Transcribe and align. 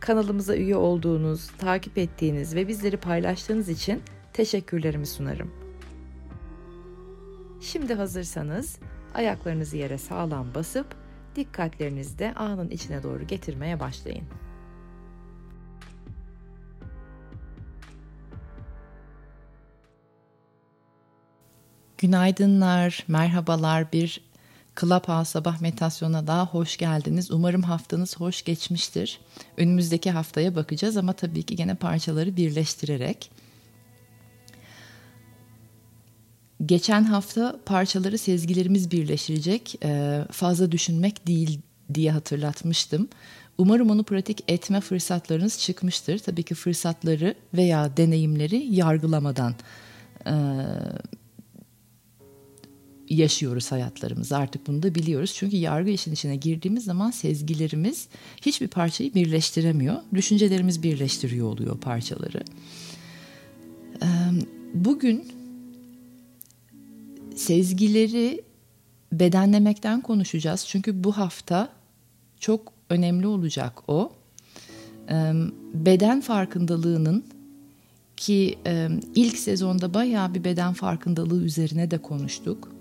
Kanalımıza 0.00 0.56
üye 0.56 0.76
olduğunuz, 0.76 1.50
takip 1.58 1.98
ettiğiniz 1.98 2.54
ve 2.54 2.68
bizleri 2.68 2.96
paylaştığınız 2.96 3.68
için 3.68 4.02
teşekkürlerimi 4.32 5.06
sunarım. 5.06 5.50
Şimdi 7.60 7.94
hazırsanız 7.94 8.78
ayaklarınızı 9.14 9.76
yere 9.76 9.98
sağlam 9.98 10.54
basıp 10.54 10.86
dikkatlerinizi 11.36 12.18
de 12.18 12.34
anın 12.34 12.70
içine 12.70 13.02
doğru 13.02 13.26
getirmeye 13.26 13.80
başlayın. 13.80 14.24
Günaydınlar, 21.98 23.04
merhabalar. 23.08 23.92
Bir 23.92 24.29
Clubhouse 24.80 25.30
sabah 25.30 25.60
meditasyona 25.60 26.26
daha 26.26 26.46
hoş 26.46 26.76
geldiniz. 26.76 27.30
Umarım 27.30 27.62
haftanız 27.62 28.16
hoş 28.20 28.44
geçmiştir. 28.44 29.20
Önümüzdeki 29.56 30.10
haftaya 30.10 30.54
bakacağız 30.56 30.96
ama 30.96 31.12
tabii 31.12 31.42
ki 31.42 31.56
gene 31.56 31.74
parçaları 31.74 32.36
birleştirerek. 32.36 33.30
Geçen 36.66 37.04
hafta 37.04 37.60
parçaları 37.66 38.18
sezgilerimiz 38.18 38.90
birleştirecek, 38.90 39.84
e, 39.84 40.24
fazla 40.30 40.72
düşünmek 40.72 41.26
değil 41.26 41.60
diye 41.94 42.12
hatırlatmıştım. 42.12 43.08
Umarım 43.58 43.90
onu 43.90 44.04
pratik 44.04 44.44
etme 44.48 44.80
fırsatlarınız 44.80 45.58
çıkmıştır. 45.58 46.18
Tabii 46.18 46.42
ki 46.42 46.54
fırsatları 46.54 47.34
veya 47.54 47.96
deneyimleri 47.96 48.74
yargılamadan 48.74 49.54
e, 50.26 50.34
yaşıyoruz 53.10 53.72
hayatlarımızı 53.72 54.36
artık 54.36 54.66
bunu 54.66 54.82
da 54.82 54.94
biliyoruz. 54.94 55.32
Çünkü 55.36 55.56
yargı 55.56 55.90
işin 55.90 56.12
içine 56.12 56.36
girdiğimiz 56.36 56.84
zaman 56.84 57.10
sezgilerimiz 57.10 58.08
hiçbir 58.42 58.68
parçayı 58.68 59.14
birleştiremiyor. 59.14 59.96
Düşüncelerimiz 60.14 60.82
birleştiriyor 60.82 61.46
oluyor 61.46 61.78
parçaları. 61.78 62.42
Bugün 64.74 65.32
sezgileri 67.36 68.42
bedenlemekten 69.12 70.00
konuşacağız. 70.00 70.64
Çünkü 70.66 71.04
bu 71.04 71.12
hafta 71.12 71.68
çok 72.40 72.72
önemli 72.90 73.26
olacak 73.26 73.88
o. 73.88 74.12
Beden 75.74 76.20
farkındalığının 76.20 77.24
ki 78.16 78.58
ilk 79.14 79.38
sezonda 79.38 79.94
bayağı 79.94 80.34
bir 80.34 80.44
beden 80.44 80.72
farkındalığı 80.72 81.42
üzerine 81.42 81.90
de 81.90 81.98
konuştuk 81.98 82.79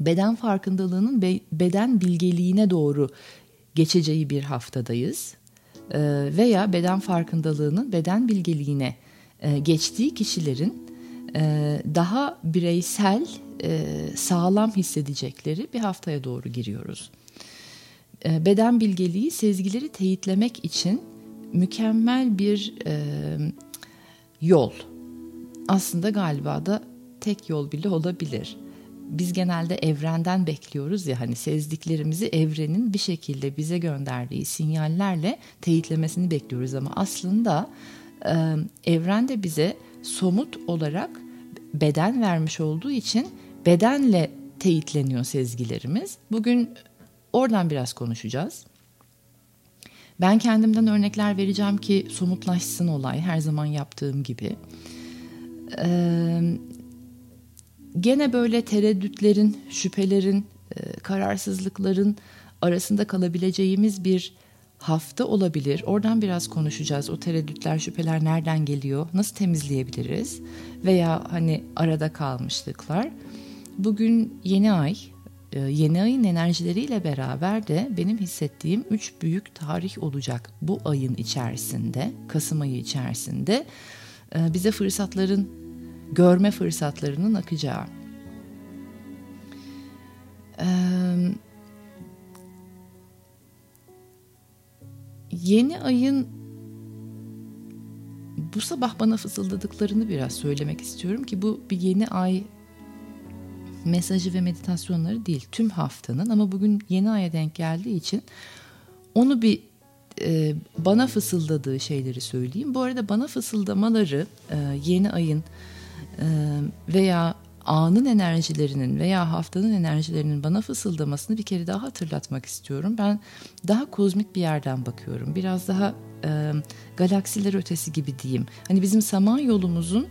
beden 0.00 0.34
farkındalığının 0.34 1.22
be, 1.22 1.40
beden 1.52 2.00
bilgeliğine 2.00 2.70
doğru 2.70 3.08
geçeceği 3.74 4.30
bir 4.30 4.42
haftadayız. 4.42 5.34
E, 5.90 6.00
veya 6.36 6.72
beden 6.72 7.00
farkındalığının 7.00 7.92
beden 7.92 8.28
bilgeliğine 8.28 8.96
e, 9.40 9.58
geçtiği 9.58 10.14
kişilerin 10.14 10.86
e, 11.34 11.82
daha 11.94 12.38
bireysel, 12.44 13.26
e, 13.62 13.86
sağlam 14.16 14.70
hissedecekleri 14.76 15.68
bir 15.74 15.80
haftaya 15.80 16.24
doğru 16.24 16.48
giriyoruz. 16.48 17.10
E, 18.24 18.46
beden 18.46 18.80
bilgeliği 18.80 19.30
sezgileri 19.30 19.88
teyitlemek 19.88 20.64
için 20.64 21.00
mükemmel 21.52 22.38
bir 22.38 22.74
e, 22.86 23.02
yol. 24.40 24.72
Aslında 25.68 26.10
galiba 26.10 26.66
da 26.66 26.82
tek 27.20 27.48
yol 27.48 27.72
bile 27.72 27.88
olabilir 27.88 28.56
biz 29.08 29.32
genelde 29.32 29.74
evrenden 29.74 30.46
bekliyoruz 30.46 31.06
ya 31.06 31.20
hani 31.20 31.36
sezdiklerimizi 31.36 32.26
evrenin 32.26 32.92
bir 32.92 32.98
şekilde 32.98 33.56
bize 33.56 33.78
gönderdiği 33.78 34.44
sinyallerle 34.44 35.38
teyitlemesini 35.60 36.30
bekliyoruz 36.30 36.74
ama 36.74 36.92
aslında 36.96 37.70
e, 38.24 38.34
evren 38.84 39.42
bize 39.42 39.76
somut 40.02 40.56
olarak 40.66 41.10
beden 41.74 42.22
vermiş 42.22 42.60
olduğu 42.60 42.90
için 42.90 43.28
bedenle 43.66 44.30
teyitleniyor 44.58 45.24
sezgilerimiz. 45.24 46.18
Bugün 46.32 46.70
oradan 47.32 47.70
biraz 47.70 47.92
konuşacağız. 47.92 48.66
Ben 50.20 50.38
kendimden 50.38 50.86
örnekler 50.86 51.36
vereceğim 51.36 51.76
ki 51.76 52.06
somutlaşsın 52.10 52.88
olay 52.88 53.20
her 53.20 53.38
zaman 53.38 53.66
yaptığım 53.66 54.22
gibi. 54.22 54.56
Ee, 55.78 56.40
gene 58.00 58.32
böyle 58.32 58.62
tereddütlerin, 58.62 59.56
şüphelerin, 59.70 60.46
e, 60.76 60.92
kararsızlıkların 60.92 62.16
arasında 62.62 63.06
kalabileceğimiz 63.06 64.04
bir 64.04 64.32
hafta 64.78 65.24
olabilir. 65.24 65.82
Oradan 65.86 66.22
biraz 66.22 66.48
konuşacağız. 66.48 67.10
O 67.10 67.20
tereddütler, 67.20 67.78
şüpheler 67.78 68.24
nereden 68.24 68.64
geliyor? 68.64 69.06
Nasıl 69.14 69.36
temizleyebiliriz? 69.36 70.40
Veya 70.84 71.24
hani 71.30 71.64
arada 71.76 72.12
kalmışlıklar. 72.12 73.08
Bugün 73.78 74.40
yeni 74.44 74.72
ay, 74.72 74.96
e, 75.52 75.60
yeni 75.60 76.02
ayın 76.02 76.24
enerjileriyle 76.24 77.04
beraber 77.04 77.66
de 77.66 77.88
benim 77.96 78.18
hissettiğim 78.18 78.84
üç 78.90 79.12
büyük 79.22 79.54
tarih 79.54 80.02
olacak 80.02 80.50
bu 80.62 80.78
ayın 80.84 81.14
içerisinde, 81.14 82.12
Kasım 82.28 82.60
ayı 82.60 82.76
içerisinde. 82.76 83.66
E, 84.34 84.54
bize 84.54 84.70
fırsatların 84.70 85.65
görme 86.12 86.50
fırsatlarının 86.50 87.34
akacağı. 87.34 87.84
Ee, 90.60 90.66
yeni 95.32 95.80
ayın 95.80 96.28
bu 98.54 98.60
sabah 98.60 99.00
bana 99.00 99.16
fısıldadıklarını 99.16 100.08
biraz 100.08 100.32
söylemek 100.32 100.80
istiyorum 100.80 101.24
ki 101.24 101.42
bu 101.42 101.60
bir 101.70 101.80
yeni 101.80 102.08
ay 102.08 102.44
mesajı 103.84 104.34
ve 104.34 104.40
meditasyonları 104.40 105.26
değil 105.26 105.46
tüm 105.52 105.70
haftanın 105.70 106.30
ama 106.30 106.52
bugün 106.52 106.82
yeni 106.88 107.10
aya 107.10 107.32
denk 107.32 107.54
geldiği 107.54 107.96
için 107.96 108.22
onu 109.14 109.42
bir 109.42 109.60
e, 110.20 110.54
bana 110.78 111.06
fısıldadığı 111.06 111.80
şeyleri 111.80 112.20
söyleyeyim. 112.20 112.74
Bu 112.74 112.80
arada 112.80 113.08
bana 113.08 113.26
fısıldamaları 113.26 114.26
e, 114.50 114.56
yeni 114.84 115.10
ayın 115.10 115.44
veya 116.88 117.34
anın 117.66 118.04
enerjilerinin 118.04 118.98
veya 118.98 119.32
haftanın 119.32 119.72
enerjilerinin 119.72 120.42
bana 120.42 120.60
fısıldamasını 120.60 121.38
bir 121.38 121.42
kere 121.42 121.66
daha 121.66 121.82
hatırlatmak 121.82 122.46
istiyorum. 122.46 122.94
Ben 122.98 123.20
daha 123.68 123.90
kozmik 123.90 124.36
bir 124.36 124.40
yerden 124.40 124.86
bakıyorum. 124.86 125.34
Biraz 125.34 125.68
daha 125.68 125.94
e, 126.24 126.52
galaksiler 126.96 127.54
ötesi 127.54 127.92
gibi 127.92 128.18
diyeyim. 128.18 128.46
Hani 128.68 128.82
bizim 128.82 129.02
saman 129.02 129.38
yolumuzun 129.38 130.06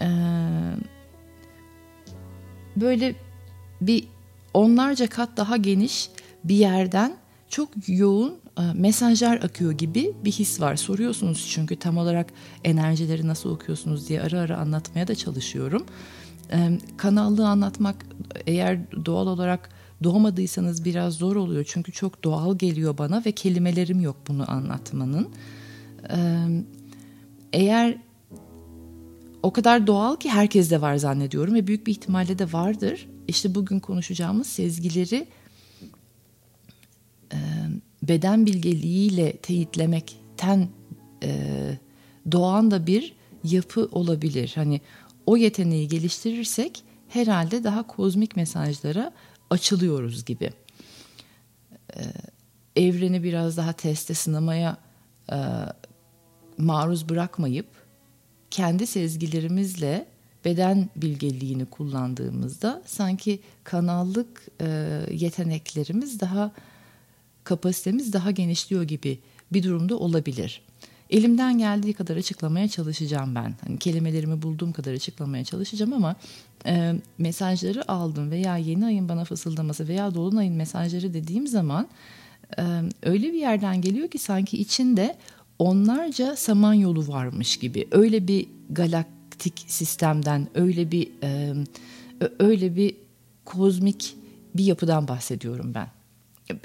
e, 0.00 0.08
böyle 2.76 3.14
bir 3.80 4.08
onlarca 4.54 5.06
kat 5.06 5.36
daha 5.36 5.56
geniş 5.56 6.10
bir 6.44 6.56
yerden 6.56 7.16
çok 7.48 7.68
yoğun 7.86 8.37
mesajlar 8.74 9.36
akıyor 9.36 9.72
gibi 9.72 10.12
bir 10.24 10.32
his 10.32 10.60
var. 10.60 10.76
Soruyorsunuz 10.76 11.48
çünkü 11.50 11.76
tam 11.76 11.98
olarak 11.98 12.32
enerjileri 12.64 13.26
nasıl 13.26 13.50
okuyorsunuz 13.50 14.08
diye 14.08 14.22
ara 14.22 14.40
ara 14.40 14.56
anlatmaya 14.56 15.08
da 15.08 15.14
çalışıyorum. 15.14 15.86
E, 16.52 16.78
kanallığı 16.96 17.48
anlatmak 17.48 18.06
eğer 18.46 18.78
doğal 19.06 19.26
olarak 19.26 19.68
doğmadıysanız 20.04 20.84
biraz 20.84 21.14
zor 21.14 21.36
oluyor. 21.36 21.64
Çünkü 21.68 21.92
çok 21.92 22.24
doğal 22.24 22.58
geliyor 22.58 22.98
bana 22.98 23.22
ve 23.26 23.32
kelimelerim 23.32 24.00
yok 24.00 24.16
bunu 24.28 24.50
anlatmanın. 24.50 25.28
E, 26.10 26.18
eğer 27.52 27.98
o 29.42 29.52
kadar 29.52 29.86
doğal 29.86 30.16
ki 30.16 30.30
herkes 30.30 30.70
de 30.70 30.80
var 30.80 30.96
zannediyorum 30.96 31.54
ve 31.54 31.66
büyük 31.66 31.86
bir 31.86 31.92
ihtimalle 31.92 32.38
de 32.38 32.52
vardır. 32.52 33.08
İşte 33.28 33.54
bugün 33.54 33.80
konuşacağımız 33.80 34.46
sezgileri 34.46 35.26
beden 38.08 38.46
bilgeliğiyle 38.46 39.36
teyitlemekten 39.36 40.68
e, 41.22 41.32
doğan 42.32 42.70
da 42.70 42.86
bir 42.86 43.14
yapı 43.44 43.88
olabilir. 43.92 44.52
Hani 44.54 44.80
o 45.26 45.36
yeteneği 45.36 45.88
geliştirirsek 45.88 46.82
herhalde 47.08 47.64
daha 47.64 47.86
kozmik 47.86 48.36
mesajlara 48.36 49.12
açılıyoruz 49.50 50.24
gibi. 50.24 50.50
Ee, 51.96 52.02
evreni 52.76 53.22
biraz 53.22 53.56
daha 53.56 53.72
teste 53.72 54.14
sınamaya 54.14 54.76
e, 55.32 55.38
maruz 56.58 57.08
bırakmayıp 57.08 57.66
kendi 58.50 58.86
sezgilerimizle 58.86 60.06
beden 60.44 60.88
bilgeliğini 60.96 61.66
kullandığımızda 61.66 62.82
sanki 62.86 63.40
kanallık 63.64 64.48
e, 64.60 65.00
yeteneklerimiz 65.10 66.20
daha 66.20 66.52
kapasitemiz 67.48 68.12
daha 68.12 68.30
genişliyor 68.30 68.82
gibi 68.82 69.18
bir 69.52 69.62
durumda 69.62 69.96
olabilir. 69.96 70.62
Elimden 71.10 71.58
geldiği 71.58 71.92
kadar 71.92 72.16
açıklamaya 72.16 72.68
çalışacağım 72.68 73.34
ben. 73.34 73.54
Hani 73.66 73.78
kelimelerimi 73.78 74.42
bulduğum 74.42 74.72
kadar 74.72 74.92
açıklamaya 74.92 75.44
çalışacağım 75.44 75.92
ama 75.92 76.16
e, 76.66 76.94
mesajları 77.18 77.92
aldım 77.92 78.30
veya 78.30 78.56
yeni 78.56 78.86
ayın 78.86 79.08
bana 79.08 79.24
fısıldaması 79.24 79.88
veya 79.88 80.14
dolunayın 80.14 80.54
mesajları 80.54 81.14
dediğim 81.14 81.46
zaman 81.46 81.88
e, 82.58 82.62
öyle 83.02 83.32
bir 83.32 83.38
yerden 83.38 83.80
geliyor 83.80 84.08
ki 84.08 84.18
sanki 84.18 84.58
içinde 84.58 85.16
onlarca 85.58 86.36
samanyolu 86.36 87.08
varmış 87.08 87.56
gibi. 87.56 87.88
Öyle 87.90 88.28
bir 88.28 88.46
galaktik 88.70 89.64
sistemden, 89.66 90.48
öyle 90.54 90.90
bir 90.90 91.10
e, 91.22 91.54
öyle 92.38 92.76
bir 92.76 92.96
kozmik 93.44 94.16
bir 94.54 94.64
yapıdan 94.64 95.08
bahsediyorum 95.08 95.74
ben. 95.74 95.97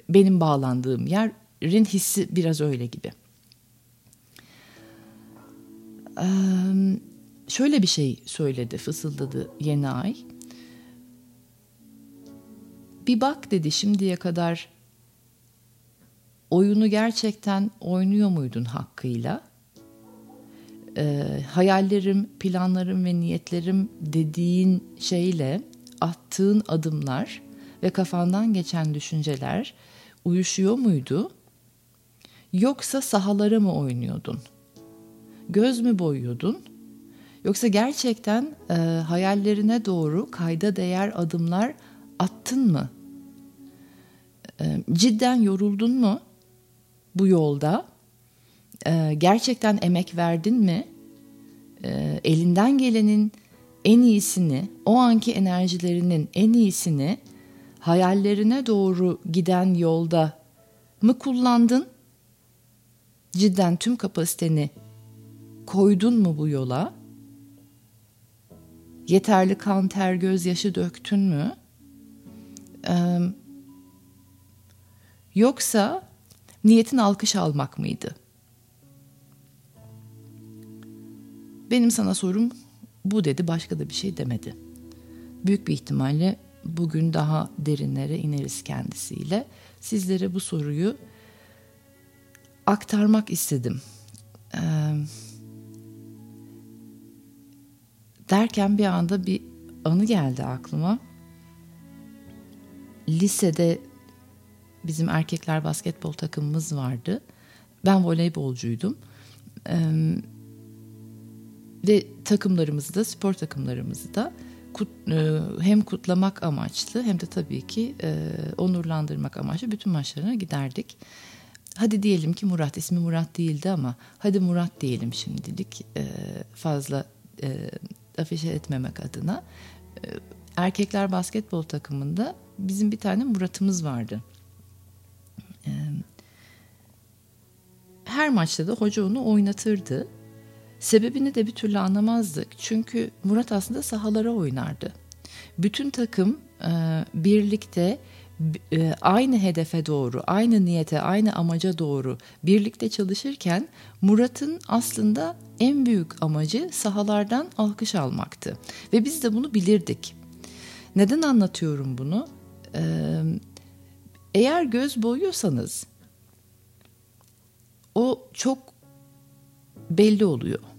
Benim 0.09 0.39
bağlandığım 0.39 1.07
yerin 1.07 1.85
hissi 1.85 2.35
biraz 2.35 2.62
öyle 2.62 2.85
gibi. 2.85 3.12
Ee, 6.19 6.25
şöyle 7.47 7.81
bir 7.81 7.88
şey 7.88 8.19
söyledi, 8.25 8.77
fısıldadı 8.77 9.50
yeni 9.59 9.89
ay. 9.89 10.15
Bir 13.07 13.21
bak 13.21 13.51
dedi 13.51 13.71
şimdiye 13.71 14.15
kadar 14.15 14.69
oyunu 16.50 16.88
gerçekten 16.88 17.71
oynuyor 17.80 18.30
muydun 18.30 18.65
hakkıyla? 18.65 19.44
Ee, 20.97 21.41
hayallerim, 21.51 22.30
planlarım 22.39 23.06
ve 23.06 23.19
niyetlerim 23.19 23.89
dediğin 24.01 24.83
şeyle 25.00 25.62
attığın 26.01 26.63
adımlar 26.68 27.41
ve 27.83 27.89
kafandan 27.89 28.53
geçen 28.53 28.94
düşünceler 28.94 29.74
uyuşuyor 30.25 30.77
muydu? 30.77 31.31
Yoksa 32.53 33.01
sahalara 33.01 33.59
mı 33.59 33.75
oynuyordun? 33.75 34.39
Göz 35.50 35.80
mü 35.80 36.00
boyuyordun? 36.00 36.57
Yoksa 37.44 37.68
gerçekten 37.68 38.56
e, 38.69 38.74
hayallerine 39.07 39.85
doğru 39.85 40.31
kayda 40.31 40.75
değer 40.75 41.12
adımlar 41.15 41.74
attın 42.19 42.71
mı? 42.71 42.89
E, 44.62 44.83
cidden 44.94 45.35
yoruldun 45.35 45.91
mu 45.91 46.19
bu 47.15 47.27
yolda? 47.27 47.85
E, 48.85 49.13
gerçekten 49.13 49.80
emek 49.81 50.18
verdin 50.18 50.56
mi? 50.56 50.88
E, 51.83 52.19
elinden 52.24 52.77
gelenin 52.77 53.31
en 53.85 54.01
iyisini, 54.01 54.69
o 54.85 54.95
anki 54.95 55.31
enerjilerinin 55.31 56.30
en 56.33 56.53
iyisini 56.53 57.18
hayallerine 57.83 58.65
doğru 58.65 59.21
giden 59.31 59.74
yolda 59.74 60.39
mı 61.01 61.19
kullandın? 61.19 61.88
Cidden 63.31 63.75
tüm 63.75 63.95
kapasiteni 63.95 64.69
koydun 65.65 66.19
mu 66.19 66.38
bu 66.38 66.47
yola? 66.47 66.94
Yeterli 69.07 69.57
kan, 69.57 69.88
ter, 69.88 70.13
gözyaşı 70.13 70.75
döktün 70.75 71.19
mü? 71.19 71.56
Ee, 72.88 73.19
yoksa 75.35 76.03
niyetin 76.63 76.97
alkış 76.97 77.35
almak 77.35 77.80
mıydı? 77.80 78.15
Benim 81.71 81.91
sana 81.91 82.13
sorum 82.13 82.51
bu 83.06 83.24
dedi, 83.24 83.47
başka 83.47 83.80
da 83.80 83.89
bir 83.89 83.94
şey 83.94 84.18
demedi. 84.18 84.56
Büyük 85.45 85.68
bir 85.68 85.74
ihtimalle 85.74 86.43
bugün 86.65 87.13
daha 87.13 87.50
derinlere 87.57 88.18
ineriz 88.18 88.63
kendisiyle. 88.63 89.48
Sizlere 89.80 90.33
bu 90.33 90.39
soruyu 90.39 90.98
aktarmak 92.65 93.30
istedim. 93.30 93.81
Ee, 94.56 94.60
derken 98.30 98.77
bir 98.77 98.86
anda 98.86 99.25
bir 99.25 99.42
anı 99.86 100.06
geldi 100.06 100.44
aklıma. 100.44 101.00
Lisede 103.09 103.80
bizim 104.83 105.09
erkekler 105.09 105.63
basketbol 105.63 106.13
takımımız 106.13 106.75
vardı. 106.75 107.21
Ben 107.86 108.06
voleybolcuydum. 108.06 108.98
Ee, 109.69 110.16
ve 111.88 112.04
takımlarımızı 112.25 112.95
da 112.95 113.04
spor 113.04 113.33
takımlarımızı 113.33 114.13
da 114.13 114.33
kut, 114.73 114.87
e, 115.11 115.39
hem 115.61 115.81
kutlamak 115.81 116.43
amaçlı 116.43 117.03
hem 117.03 117.19
de 117.19 117.25
tabii 117.25 117.67
ki 117.67 117.95
e, 118.03 118.29
onurlandırmak 118.57 119.37
amaçlı 119.37 119.71
bütün 119.71 119.91
maçlarına 119.91 120.33
giderdik. 120.33 120.97
Hadi 121.75 122.03
diyelim 122.03 122.33
ki 122.33 122.45
Murat 122.45 122.77
ismi 122.77 122.99
Murat 122.99 123.37
değildi 123.37 123.71
ama 123.71 123.95
hadi 124.17 124.39
Murat 124.39 124.81
diyelim 124.81 125.13
şimdilik 125.13 125.85
e, 125.97 126.07
fazla 126.53 127.05
e, 127.43 127.69
afişe 128.17 128.49
etmemek 128.49 128.99
adına. 128.99 129.43
E, 130.05 130.07
erkekler 130.57 131.11
basketbol 131.11 131.63
takımında 131.63 132.35
bizim 132.59 132.91
bir 132.91 132.97
tane 132.97 133.23
Murat'ımız 133.23 133.85
vardı. 133.85 134.21
E, 135.67 135.71
her 138.05 138.29
maçta 138.29 138.67
da 138.67 138.73
hoca 138.73 139.05
onu 139.05 139.25
oynatırdı 139.25 140.07
Sebebini 140.83 141.35
de 141.35 141.47
bir 141.47 141.51
türlü 141.51 141.80
anlamazdık. 141.80 142.47
Çünkü 142.57 143.12
Murat 143.24 143.51
aslında 143.51 143.81
sahalara 143.81 144.31
oynardı. 144.31 144.94
Bütün 145.57 145.89
takım 145.89 146.39
e, 146.62 146.71
birlikte 147.13 148.00
e, 148.74 148.94
aynı 149.01 149.39
hedefe 149.39 149.85
doğru, 149.85 150.24
aynı 150.27 150.65
niyete, 150.65 151.01
aynı 151.01 151.35
amaca 151.35 151.77
doğru 151.77 152.18
birlikte 152.44 152.89
çalışırken 152.89 153.68
Murat'ın 154.01 154.59
aslında 154.68 155.35
en 155.59 155.85
büyük 155.85 156.24
amacı 156.24 156.69
sahalardan 156.71 157.47
alkış 157.57 157.95
almaktı. 157.95 158.57
Ve 158.94 159.06
biz 159.06 159.24
de 159.24 159.33
bunu 159.33 159.53
bilirdik. 159.53 160.15
Neden 160.95 161.21
anlatıyorum 161.21 161.97
bunu? 161.97 162.28
Ee, 162.75 163.21
eğer 164.33 164.63
göz 164.63 165.02
boyuyorsanız 165.02 165.87
o 167.95 168.28
çok 168.33 168.57
belli 169.90 170.25
oluyor. 170.25 170.72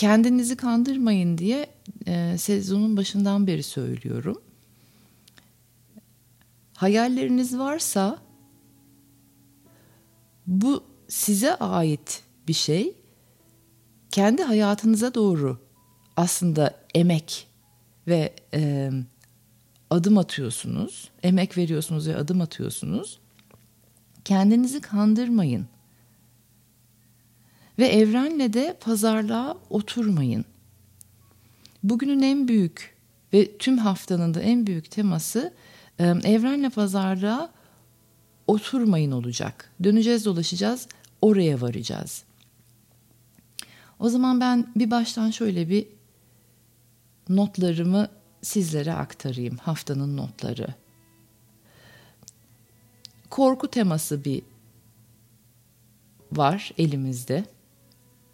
Kendinizi 0.00 0.56
kandırmayın 0.56 1.38
diye 1.38 1.66
e, 2.06 2.38
sezonun 2.38 2.96
başından 2.96 3.46
beri 3.46 3.62
söylüyorum. 3.62 4.42
Hayalleriniz 6.74 7.58
varsa 7.58 8.18
bu 10.46 10.84
size 11.08 11.54
ait 11.54 12.22
bir 12.48 12.52
şey. 12.52 12.94
Kendi 14.10 14.42
hayatınıza 14.42 15.14
doğru 15.14 15.58
aslında 16.16 16.74
emek 16.94 17.48
ve 18.06 18.34
e, 18.54 18.90
adım 19.90 20.18
atıyorsunuz. 20.18 21.10
Emek 21.22 21.56
veriyorsunuz 21.56 22.08
ve 22.08 22.16
adım 22.16 22.40
atıyorsunuz. 22.40 23.20
Kendinizi 24.24 24.80
kandırmayın. 24.80 25.66
Ve 27.80 27.86
evrenle 27.86 28.52
de 28.52 28.76
pazarlığa 28.80 29.56
oturmayın. 29.70 30.44
Bugünün 31.82 32.22
en 32.22 32.48
büyük 32.48 32.96
ve 33.32 33.58
tüm 33.58 33.78
haftanın 33.78 34.34
da 34.34 34.40
en 34.40 34.66
büyük 34.66 34.90
teması 34.90 35.54
evrenle 35.98 36.70
pazarlığa 36.70 37.50
oturmayın 38.46 39.10
olacak. 39.10 39.70
Döneceğiz 39.84 40.24
dolaşacağız 40.24 40.88
oraya 41.22 41.60
varacağız. 41.60 42.24
O 43.98 44.08
zaman 44.08 44.40
ben 44.40 44.72
bir 44.76 44.90
baştan 44.90 45.30
şöyle 45.30 45.68
bir 45.68 45.86
notlarımı 47.28 48.08
sizlere 48.42 48.92
aktarayım. 48.92 49.56
Haftanın 49.56 50.16
notları. 50.16 50.74
Korku 53.30 53.68
teması 53.68 54.24
bir 54.24 54.42
var 56.32 56.72
elimizde. 56.78 57.44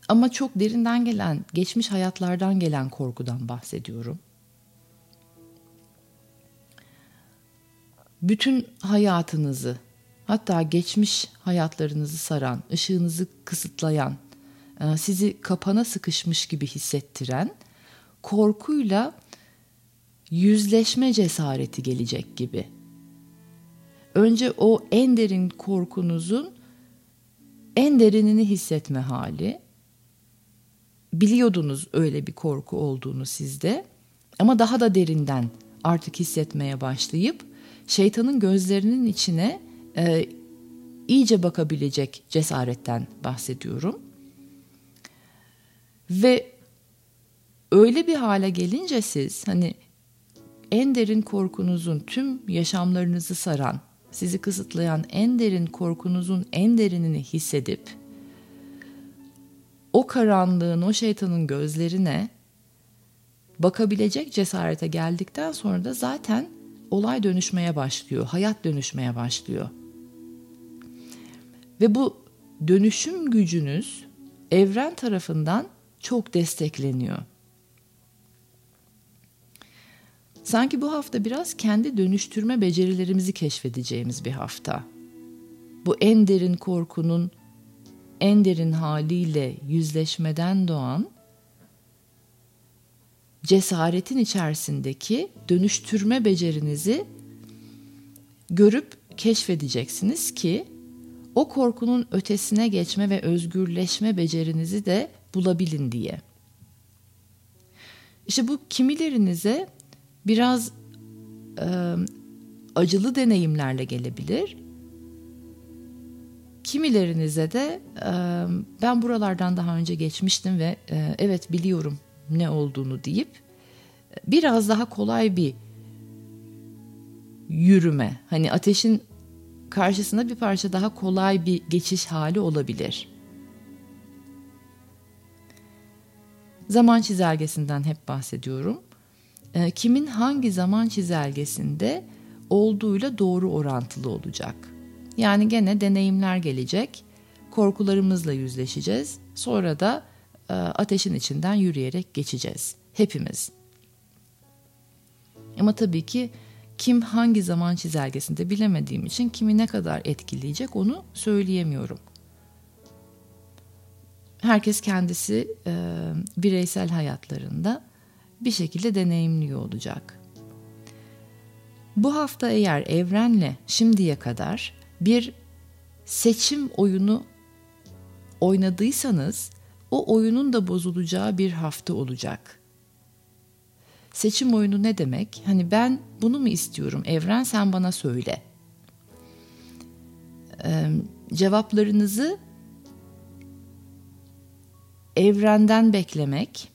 Ama 0.09 0.31
çok 0.31 0.51
derinden 0.57 1.05
gelen, 1.05 1.45
geçmiş 1.55 1.91
hayatlardan 1.91 2.61
gelen 2.61 2.89
korkudan 2.89 3.49
bahsediyorum. 3.49 4.19
Bütün 8.23 8.67
hayatınızı, 8.81 9.79
hatta 10.27 10.63
geçmiş 10.63 11.29
hayatlarınızı 11.39 12.19
saran, 12.19 12.63
ışığınızı 12.73 13.27
kısıtlayan, 13.45 14.17
e, 14.81 14.97
sizi 14.97 15.41
kapana 15.41 15.85
sıkışmış 15.85 16.47
gibi 16.47 16.67
hissettiren 16.67 17.51
korkuyla 18.23 19.15
yüzleşme 20.31 21.13
cesareti 21.13 21.83
gelecek 21.83 22.37
gibi. 22.37 22.69
önce 24.15 24.53
o 24.57 24.83
en 24.91 25.17
derin 25.17 25.49
korkunuzun 25.49 26.55
en 27.77 28.01
derinini 28.01 28.49
hissetme 28.49 28.99
hali. 28.99 29.66
Biliyordunuz 31.21 31.87
öyle 31.93 32.27
bir 32.27 32.33
korku 32.33 32.77
olduğunu 32.77 33.27
sizde 33.27 33.85
ama 34.39 34.59
daha 34.59 34.81
da 34.81 34.95
derinden 34.95 35.51
artık 35.85 36.21
hissetmeye 36.21 36.81
başlayıp 36.81 37.45
şeytanın 37.87 38.41
gözlerinin 38.41 39.07
içine 39.07 39.61
e, 39.97 40.27
iyice 41.09 41.43
bakabilecek 41.43 42.23
cesaretten 42.29 43.07
bahsediyorum. 43.25 43.99
Ve 46.11 46.53
öyle 47.73 48.07
bir 48.07 48.15
hale 48.15 48.51
gelince 48.51 49.03
siz 49.03 49.49
hani 49.49 49.75
en 50.71 50.95
derin 50.95 51.23
korkunuzun 51.23 52.01
tüm 52.01 52.49
yaşamlarınızı 52.49 53.35
saran, 53.35 53.81
sizi 54.11 54.39
kısıtlayan 54.39 55.05
en 55.11 55.39
derin 55.39 55.67
korkunuzun 55.67 56.47
en 56.53 56.79
derinini 56.79 57.23
hissedip 57.23 57.81
o 59.97 60.07
karanlığın, 60.07 60.83
o 60.83 60.93
şeytanın 60.93 61.47
gözlerine 61.47 62.29
bakabilecek 63.59 64.33
cesarete 64.33 64.87
geldikten 64.87 65.53
sonra 65.53 65.85
da 65.85 65.95
zaten 65.95 66.49
olay 66.91 67.23
dönüşmeye 67.23 67.77
başlıyor, 67.77 68.27
hayat 68.27 68.65
dönüşmeye 68.65 69.17
başlıyor. 69.17 69.69
Ve 71.81 71.95
bu 71.95 72.17
dönüşüm 72.69 73.31
gücünüz 73.31 74.05
evren 74.51 74.95
tarafından 74.95 75.67
çok 76.01 76.35
destekleniyor. 76.35 77.19
Sanki 80.45 80.81
bu 80.81 80.93
hafta 80.93 81.25
biraz 81.25 81.55
kendi 81.55 81.97
dönüştürme 81.97 82.61
becerilerimizi 82.61 83.33
keşfedeceğimiz 83.33 84.25
bir 84.25 84.33
hafta. 84.33 84.85
Bu 85.87 85.97
en 86.01 86.27
derin 86.27 86.55
korkunun 86.55 87.31
en 88.21 88.45
derin 88.45 88.73
haliyle 88.73 89.57
yüzleşmeden 89.69 90.69
doğan 90.69 91.09
cesaretin 93.45 94.19
içerisindeki 94.19 95.29
dönüştürme 95.49 96.25
becerinizi 96.25 97.05
görüp 98.51 98.97
keşfedeceksiniz 99.17 100.35
ki 100.35 100.65
o 101.35 101.49
korkunun 101.49 102.07
ötesine 102.11 102.69
geçme 102.69 103.11
ve 103.11 103.21
özgürleşme 103.23 104.17
becerinizi 104.17 104.85
de 104.85 105.11
bulabilin 105.35 105.93
diye. 105.93 106.21
İşte 108.27 108.49
bu 108.49 108.59
kimilerinize 108.71 109.69
biraz 110.27 110.73
e, 111.59 111.95
acılı 112.75 113.15
deneyimlerle 113.15 113.85
gelebilir. 113.85 114.57
Kimilerinize 116.67 117.53
de 117.53 117.81
e, 117.97 118.11
ben 118.83 119.03
buralardan 119.03 119.57
daha 119.57 119.77
önce 119.77 119.95
geçmiştim 119.95 120.59
ve 120.59 120.77
e, 120.91 121.15
evet 121.19 121.53
biliyorum 121.53 121.99
ne 122.31 122.51
olduğunu 122.51 123.05
deyip 123.05 123.29
biraz 124.27 124.69
daha 124.69 124.85
kolay 124.85 125.37
bir 125.37 125.55
yürüme. 127.49 128.21
Hani 128.31 128.53
ateşin 128.53 129.03
karşısında 129.71 130.29
bir 130.29 130.35
parça 130.35 130.73
daha 130.73 130.95
kolay 130.95 131.47
bir 131.47 131.63
geçiş 131.69 132.07
hali 132.07 132.41
olabilir. 132.41 133.09
Zaman 136.69 137.01
çizelgesinden 137.01 137.85
hep 137.85 138.09
bahsediyorum. 138.09 138.81
E, 139.55 139.71
kimin 139.71 140.07
hangi 140.07 140.53
zaman 140.53 140.89
çizelgesinde 140.89 142.05
olduğuyla 142.51 143.19
doğru 143.19 143.53
orantılı 143.53 144.11
olacak. 144.11 144.76
Yani 145.17 145.49
gene 145.49 145.81
deneyimler 145.81 146.37
gelecek, 146.37 147.05
korkularımızla 147.51 148.33
yüzleşeceğiz. 148.33 149.19
Sonra 149.35 149.81
da 149.81 150.03
e, 150.49 150.53
ateşin 150.55 151.15
içinden 151.15 151.55
yürüyerek 151.55 152.15
geçeceğiz. 152.15 152.77
Hepimiz. 152.93 153.53
Ama 155.61 155.75
tabii 155.75 156.07
ki 156.07 156.31
kim 156.79 157.01
hangi 157.01 157.43
zaman 157.43 157.77
çizelgesinde 157.77 158.51
bilemediğim 158.51 159.07
için 159.07 159.29
kimi 159.29 159.59
ne 159.59 159.67
kadar 159.67 160.03
etkileyecek 160.05 160.77
onu 160.77 161.05
söyleyemiyorum. 161.15 161.99
Herkes 164.39 164.81
kendisi 164.81 165.49
e, 165.67 165.73
bireysel 166.37 166.89
hayatlarında 166.89 167.85
bir 168.41 168.51
şekilde 168.51 168.95
deneyimliyor 168.95 169.61
olacak. 169.61 170.21
Bu 171.97 172.15
hafta 172.15 172.51
eğer 172.51 172.85
evrenle 172.87 173.57
şimdiye 173.67 174.17
kadar 174.17 174.76
bir 175.01 175.33
seçim 176.05 176.71
oyunu 176.77 177.25
oynadıysanız 178.41 179.51
o 179.91 180.15
oyunun 180.15 180.53
da 180.53 180.67
bozulacağı 180.67 181.39
bir 181.39 181.53
hafta 181.53 181.95
olacak. 181.95 182.61
Seçim 184.13 184.55
oyunu 184.55 184.83
ne 184.83 184.99
demek? 184.99 185.43
Hani 185.47 185.71
ben 185.71 186.01
bunu 186.23 186.39
mu 186.39 186.49
istiyorum? 186.49 187.03
Evren 187.05 187.43
sen 187.43 187.73
bana 187.73 187.93
söyle. 187.93 188.43
Ee, 190.65 190.91
cevaplarınızı 191.33 192.39
evrenden 195.17 195.93
beklemek 195.93 196.73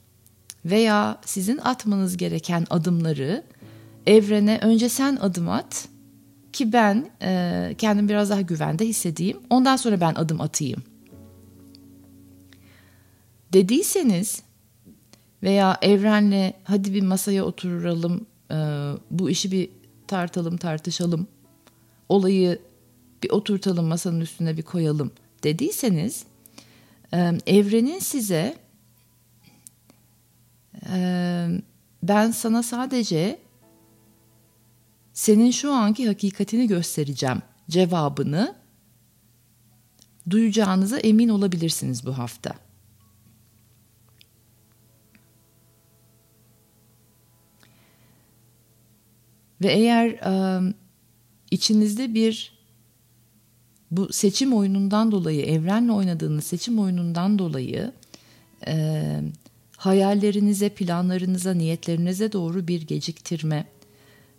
veya 0.64 1.20
sizin 1.24 1.58
atmanız 1.58 2.16
gereken 2.16 2.66
adımları 2.70 3.44
evrene 4.06 4.58
önce 4.62 4.88
sen 4.88 5.16
adım 5.16 5.48
at 5.48 5.88
ki 6.52 6.72
ben 6.72 7.10
e, 7.22 7.74
kendimi 7.78 8.08
biraz 8.08 8.30
daha 8.30 8.40
güvende 8.40 8.86
hissedeyim. 8.86 9.40
Ondan 9.50 9.76
sonra 9.76 10.00
ben 10.00 10.14
adım 10.14 10.40
atayım. 10.40 10.82
Dediyseniz 13.52 14.42
veya 15.42 15.78
evrenle 15.82 16.54
hadi 16.64 16.94
bir 16.94 17.02
masaya 17.02 17.44
oturalım, 17.44 18.26
e, 18.50 18.56
bu 19.10 19.30
işi 19.30 19.52
bir 19.52 19.68
tartalım, 20.06 20.56
tartışalım, 20.56 21.26
olayı 22.08 22.58
bir 23.22 23.30
oturtalım, 23.30 23.86
masanın 23.86 24.20
üstüne 24.20 24.56
bir 24.56 24.62
koyalım 24.62 25.12
dediyseniz 25.42 26.24
e, 27.14 27.32
evrenin 27.46 27.98
size 27.98 28.56
e, 30.92 31.48
ben 32.02 32.30
sana 32.30 32.62
sadece 32.62 33.38
senin 35.12 35.50
şu 35.50 35.72
anki 35.72 36.06
hakikatini 36.06 36.66
göstereceğim 36.66 37.42
cevabını 37.70 38.54
duyacağınıza 40.30 40.98
emin 40.98 41.28
olabilirsiniz 41.28 42.06
bu 42.06 42.18
hafta. 42.18 42.54
Ve 49.62 49.72
eğer 49.72 50.08
e, 50.08 50.62
içinizde 51.50 52.14
bir 52.14 52.52
bu 53.90 54.12
seçim 54.12 54.54
oyunundan 54.54 55.12
dolayı, 55.12 55.46
evrenle 55.46 55.92
oynadığınız 55.92 56.44
seçim 56.44 56.78
oyunundan 56.78 57.38
dolayı 57.38 57.92
e, 58.66 59.04
hayallerinize, 59.76 60.68
planlarınıza, 60.68 61.54
niyetlerinize 61.54 62.32
doğru 62.32 62.68
bir 62.68 62.82
geciktirme, 62.82 63.66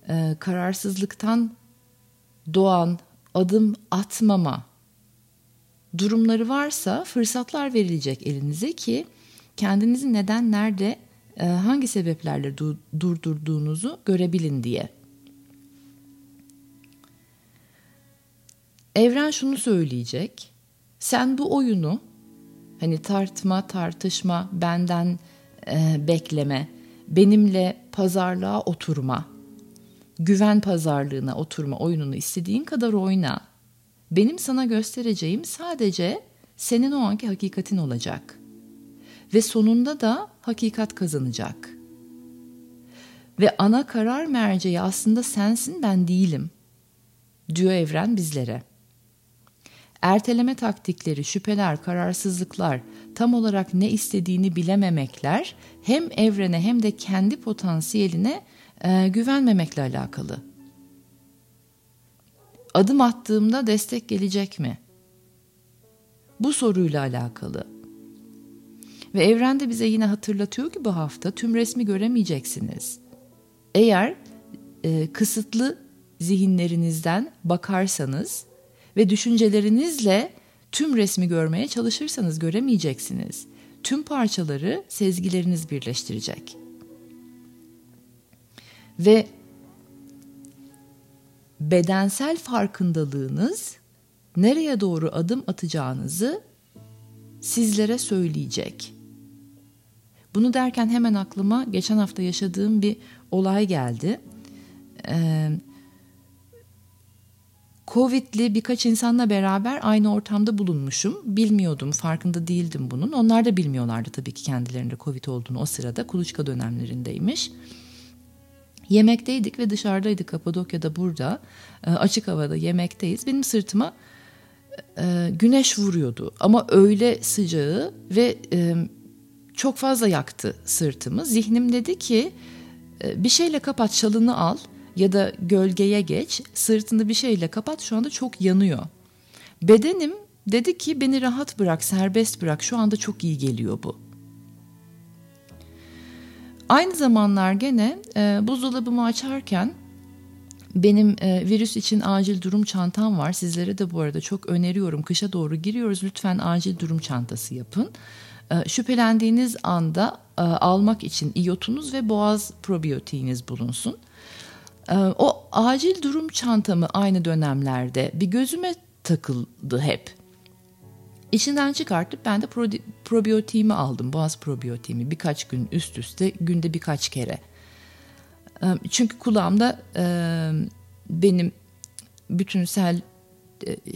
e, 0.09 0.35
kararsızlıktan 0.39 1.51
doğan 2.53 2.99
adım 3.33 3.75
atmama 3.91 4.65
durumları 5.97 6.49
varsa 6.49 7.03
fırsatlar 7.03 7.73
verilecek 7.73 8.27
elinize 8.27 8.73
ki 8.73 9.05
kendinizi 9.57 10.13
neden, 10.13 10.51
nerede, 10.51 10.99
e, 11.37 11.45
hangi 11.45 11.87
sebeplerle 11.87 12.47
du- 12.47 12.77
durdurduğunuzu 12.99 13.99
görebilin 14.05 14.63
diye. 14.63 14.89
Evren 18.95 19.31
şunu 19.31 19.57
söyleyecek. 19.57 20.53
Sen 20.99 21.37
bu 21.37 21.55
oyunu 21.55 21.99
hani 22.79 23.01
tartma, 23.01 23.67
tartışma, 23.67 24.49
benden 24.53 25.19
e, 25.67 26.07
bekleme, 26.07 26.69
benimle 27.07 27.77
pazarlığa 27.91 28.61
oturma, 28.61 29.25
güven 30.19 30.61
pazarlığına 30.61 31.35
oturma 31.35 31.77
oyununu 31.77 32.15
istediğin 32.15 32.63
kadar 32.63 32.93
oyna. 32.93 33.41
Benim 34.11 34.39
sana 34.39 34.65
göstereceğim 34.65 35.45
sadece 35.45 36.23
senin 36.57 36.91
o 36.91 36.97
anki 36.97 37.27
hakikatin 37.27 37.77
olacak. 37.77 38.39
Ve 39.33 39.41
sonunda 39.41 39.99
da 39.99 40.27
hakikat 40.41 40.95
kazanacak. 40.95 41.69
Ve 43.39 43.55
ana 43.57 43.87
karar 43.87 44.25
merceği 44.25 44.81
aslında 44.81 45.23
sensin 45.23 45.83
ben 45.83 46.07
değilim 46.07 46.49
diyor 47.55 47.71
evren 47.71 48.15
bizlere. 48.15 48.72
Erteleme 50.03 50.55
taktikleri, 50.55 51.23
şüpheler, 51.23 51.83
kararsızlıklar, 51.83 52.81
tam 53.15 53.33
olarak 53.33 53.73
ne 53.73 53.89
istediğini 53.89 54.55
bilememekler 54.55 55.55
hem 55.83 56.03
evrene 56.17 56.61
hem 56.61 56.83
de 56.83 56.91
kendi 56.91 57.41
potansiyeline 57.41 58.41
e, 58.81 59.07
güvenmemekle 59.07 59.81
alakalı. 59.81 60.37
adım 62.73 63.01
attığımda 63.01 63.67
destek 63.67 64.07
gelecek 64.07 64.59
mi? 64.59 64.77
Bu 66.39 66.53
soruyla 66.53 67.01
alakalı. 67.01 67.67
Ve 69.13 69.25
evrende 69.25 69.69
bize 69.69 69.85
yine 69.85 70.05
hatırlatıyor 70.05 70.71
ki 70.71 70.85
bu 70.85 70.95
hafta 70.95 71.31
tüm 71.31 71.55
resmi 71.55 71.85
göremeyeceksiniz. 71.85 72.99
Eğer 73.75 74.15
e, 74.83 75.11
kısıtlı 75.13 75.77
zihinlerinizden 76.19 77.31
bakarsanız 77.43 78.45
ve 78.97 79.09
düşüncelerinizle 79.09 80.33
tüm 80.71 80.97
resmi 80.97 81.27
görmeye 81.27 81.67
çalışırsanız 81.67 82.39
göremeyeceksiniz. 82.39 83.47
Tüm 83.83 84.03
parçaları 84.03 84.83
sezgileriniz 84.89 85.71
birleştirecek. 85.71 86.57
Ve 88.99 89.27
bedensel 91.59 92.37
farkındalığınız 92.37 93.77
nereye 94.37 94.79
doğru 94.79 95.09
adım 95.13 95.43
atacağınızı 95.47 96.41
sizlere 97.41 97.97
söyleyecek. 97.97 98.93
Bunu 100.35 100.53
derken 100.53 100.89
hemen 100.89 101.13
aklıma 101.13 101.63
geçen 101.63 101.97
hafta 101.97 102.21
yaşadığım 102.21 102.81
bir 102.81 102.97
olay 103.31 103.67
geldi. 103.67 104.19
Ee, 105.07 105.49
Covid'li 107.87 108.55
birkaç 108.55 108.85
insanla 108.85 109.29
beraber 109.29 109.79
aynı 109.81 110.13
ortamda 110.13 110.57
bulunmuşum. 110.57 111.17
Bilmiyordum, 111.25 111.91
farkında 111.91 112.47
değildim 112.47 112.91
bunun. 112.91 113.11
Onlar 113.11 113.45
da 113.45 113.57
bilmiyorlardı 113.57 114.09
tabii 114.09 114.31
ki 114.31 114.43
kendilerinde 114.43 114.95
Covid 114.99 115.25
olduğunu 115.25 115.59
o 115.59 115.65
sırada. 115.65 116.07
Kuluçka 116.07 116.45
dönemlerindeymiş. 116.45 117.51
Yemekteydik 118.89 119.59
ve 119.59 119.69
dışarıdaydık 119.69 120.27
Kapadokya'da 120.27 120.95
burada. 120.95 121.39
E, 121.87 121.91
açık 121.91 122.27
havada 122.27 122.55
yemekteyiz. 122.55 123.27
Benim 123.27 123.43
sırtıma 123.43 123.93
e, 124.97 125.29
güneş 125.39 125.79
vuruyordu. 125.79 126.31
Ama 126.39 126.65
öyle 126.69 127.23
sıcağı 127.23 127.93
ve 128.11 128.37
e, 128.53 128.75
çok 129.53 129.77
fazla 129.77 130.07
yaktı 130.07 130.55
sırtımı. 130.65 131.25
Zihnim 131.25 131.73
dedi 131.73 131.99
ki 131.99 132.31
bir 133.15 133.29
şeyle 133.29 133.59
kapat 133.59 133.91
şalını 133.91 134.37
al 134.37 134.57
ya 134.95 135.11
da 135.11 135.31
gölgeye 135.39 136.01
geç 136.01 136.41
sırtını 136.53 137.09
bir 137.09 137.13
şeyle 137.13 137.47
kapat 137.47 137.81
şu 137.81 137.95
anda 137.95 138.09
çok 138.09 138.41
yanıyor. 138.41 138.83
Bedenim 139.61 140.13
dedi 140.47 140.77
ki 140.77 141.01
beni 141.01 141.21
rahat 141.21 141.59
bırak 141.59 141.83
serbest 141.83 142.41
bırak 142.41 142.63
şu 142.63 142.77
anda 142.77 142.95
çok 142.95 143.23
iyi 143.23 143.37
geliyor 143.37 143.79
bu. 143.83 143.99
Aynı 146.69 146.95
zamanlar 146.95 147.53
gene 147.53 147.99
e, 148.17 148.39
buzdolabımı 148.41 149.03
açarken 149.03 149.73
benim 150.75 151.15
e, 151.21 151.45
virüs 151.49 151.77
için 151.77 152.01
acil 152.01 152.41
durum 152.41 152.63
çantam 152.63 153.17
var. 153.17 153.33
Sizlere 153.33 153.77
de 153.77 153.91
bu 153.91 153.99
arada 153.99 154.21
çok 154.21 154.49
öneriyorum. 154.49 155.01
Kışa 155.01 155.33
doğru 155.33 155.55
giriyoruz. 155.55 156.03
Lütfen 156.03 156.39
acil 156.43 156.79
durum 156.79 156.99
çantası 156.99 157.55
yapın. 157.55 157.91
E, 158.51 158.69
şüphelendiğiniz 158.69 159.55
anda 159.63 160.17
e, 160.37 160.41
almak 160.41 161.03
için 161.03 161.31
iyotunuz 161.35 161.93
ve 161.93 162.09
boğaz 162.09 162.51
probiyotiğiniz 162.63 163.47
bulunsun. 163.47 163.97
E, 164.89 164.95
o 164.97 165.47
acil 165.51 166.01
durum 166.01 166.27
çantamı 166.27 166.85
aynı 166.85 167.25
dönemlerde 167.25 168.11
bir 168.13 168.25
gözüme 168.25 168.75
takıldı 169.03 169.79
hep. 169.79 170.15
İçinden 171.31 171.73
çıkartıp 171.73 172.25
ben 172.25 172.41
de 172.41 172.47
pro, 172.47 172.65
probiyotiğimi 173.05 173.73
aldım. 173.73 174.13
Boğaz 174.13 174.39
probiyotiğimi 174.39 175.11
birkaç 175.11 175.47
gün 175.47 175.67
üst 175.71 175.97
üste 175.97 176.29
günde 176.29 176.73
birkaç 176.73 177.09
kere. 177.09 177.37
Çünkü 178.89 179.19
kulağımda 179.19 179.79
benim 181.09 181.51
bütünsel 182.29 183.01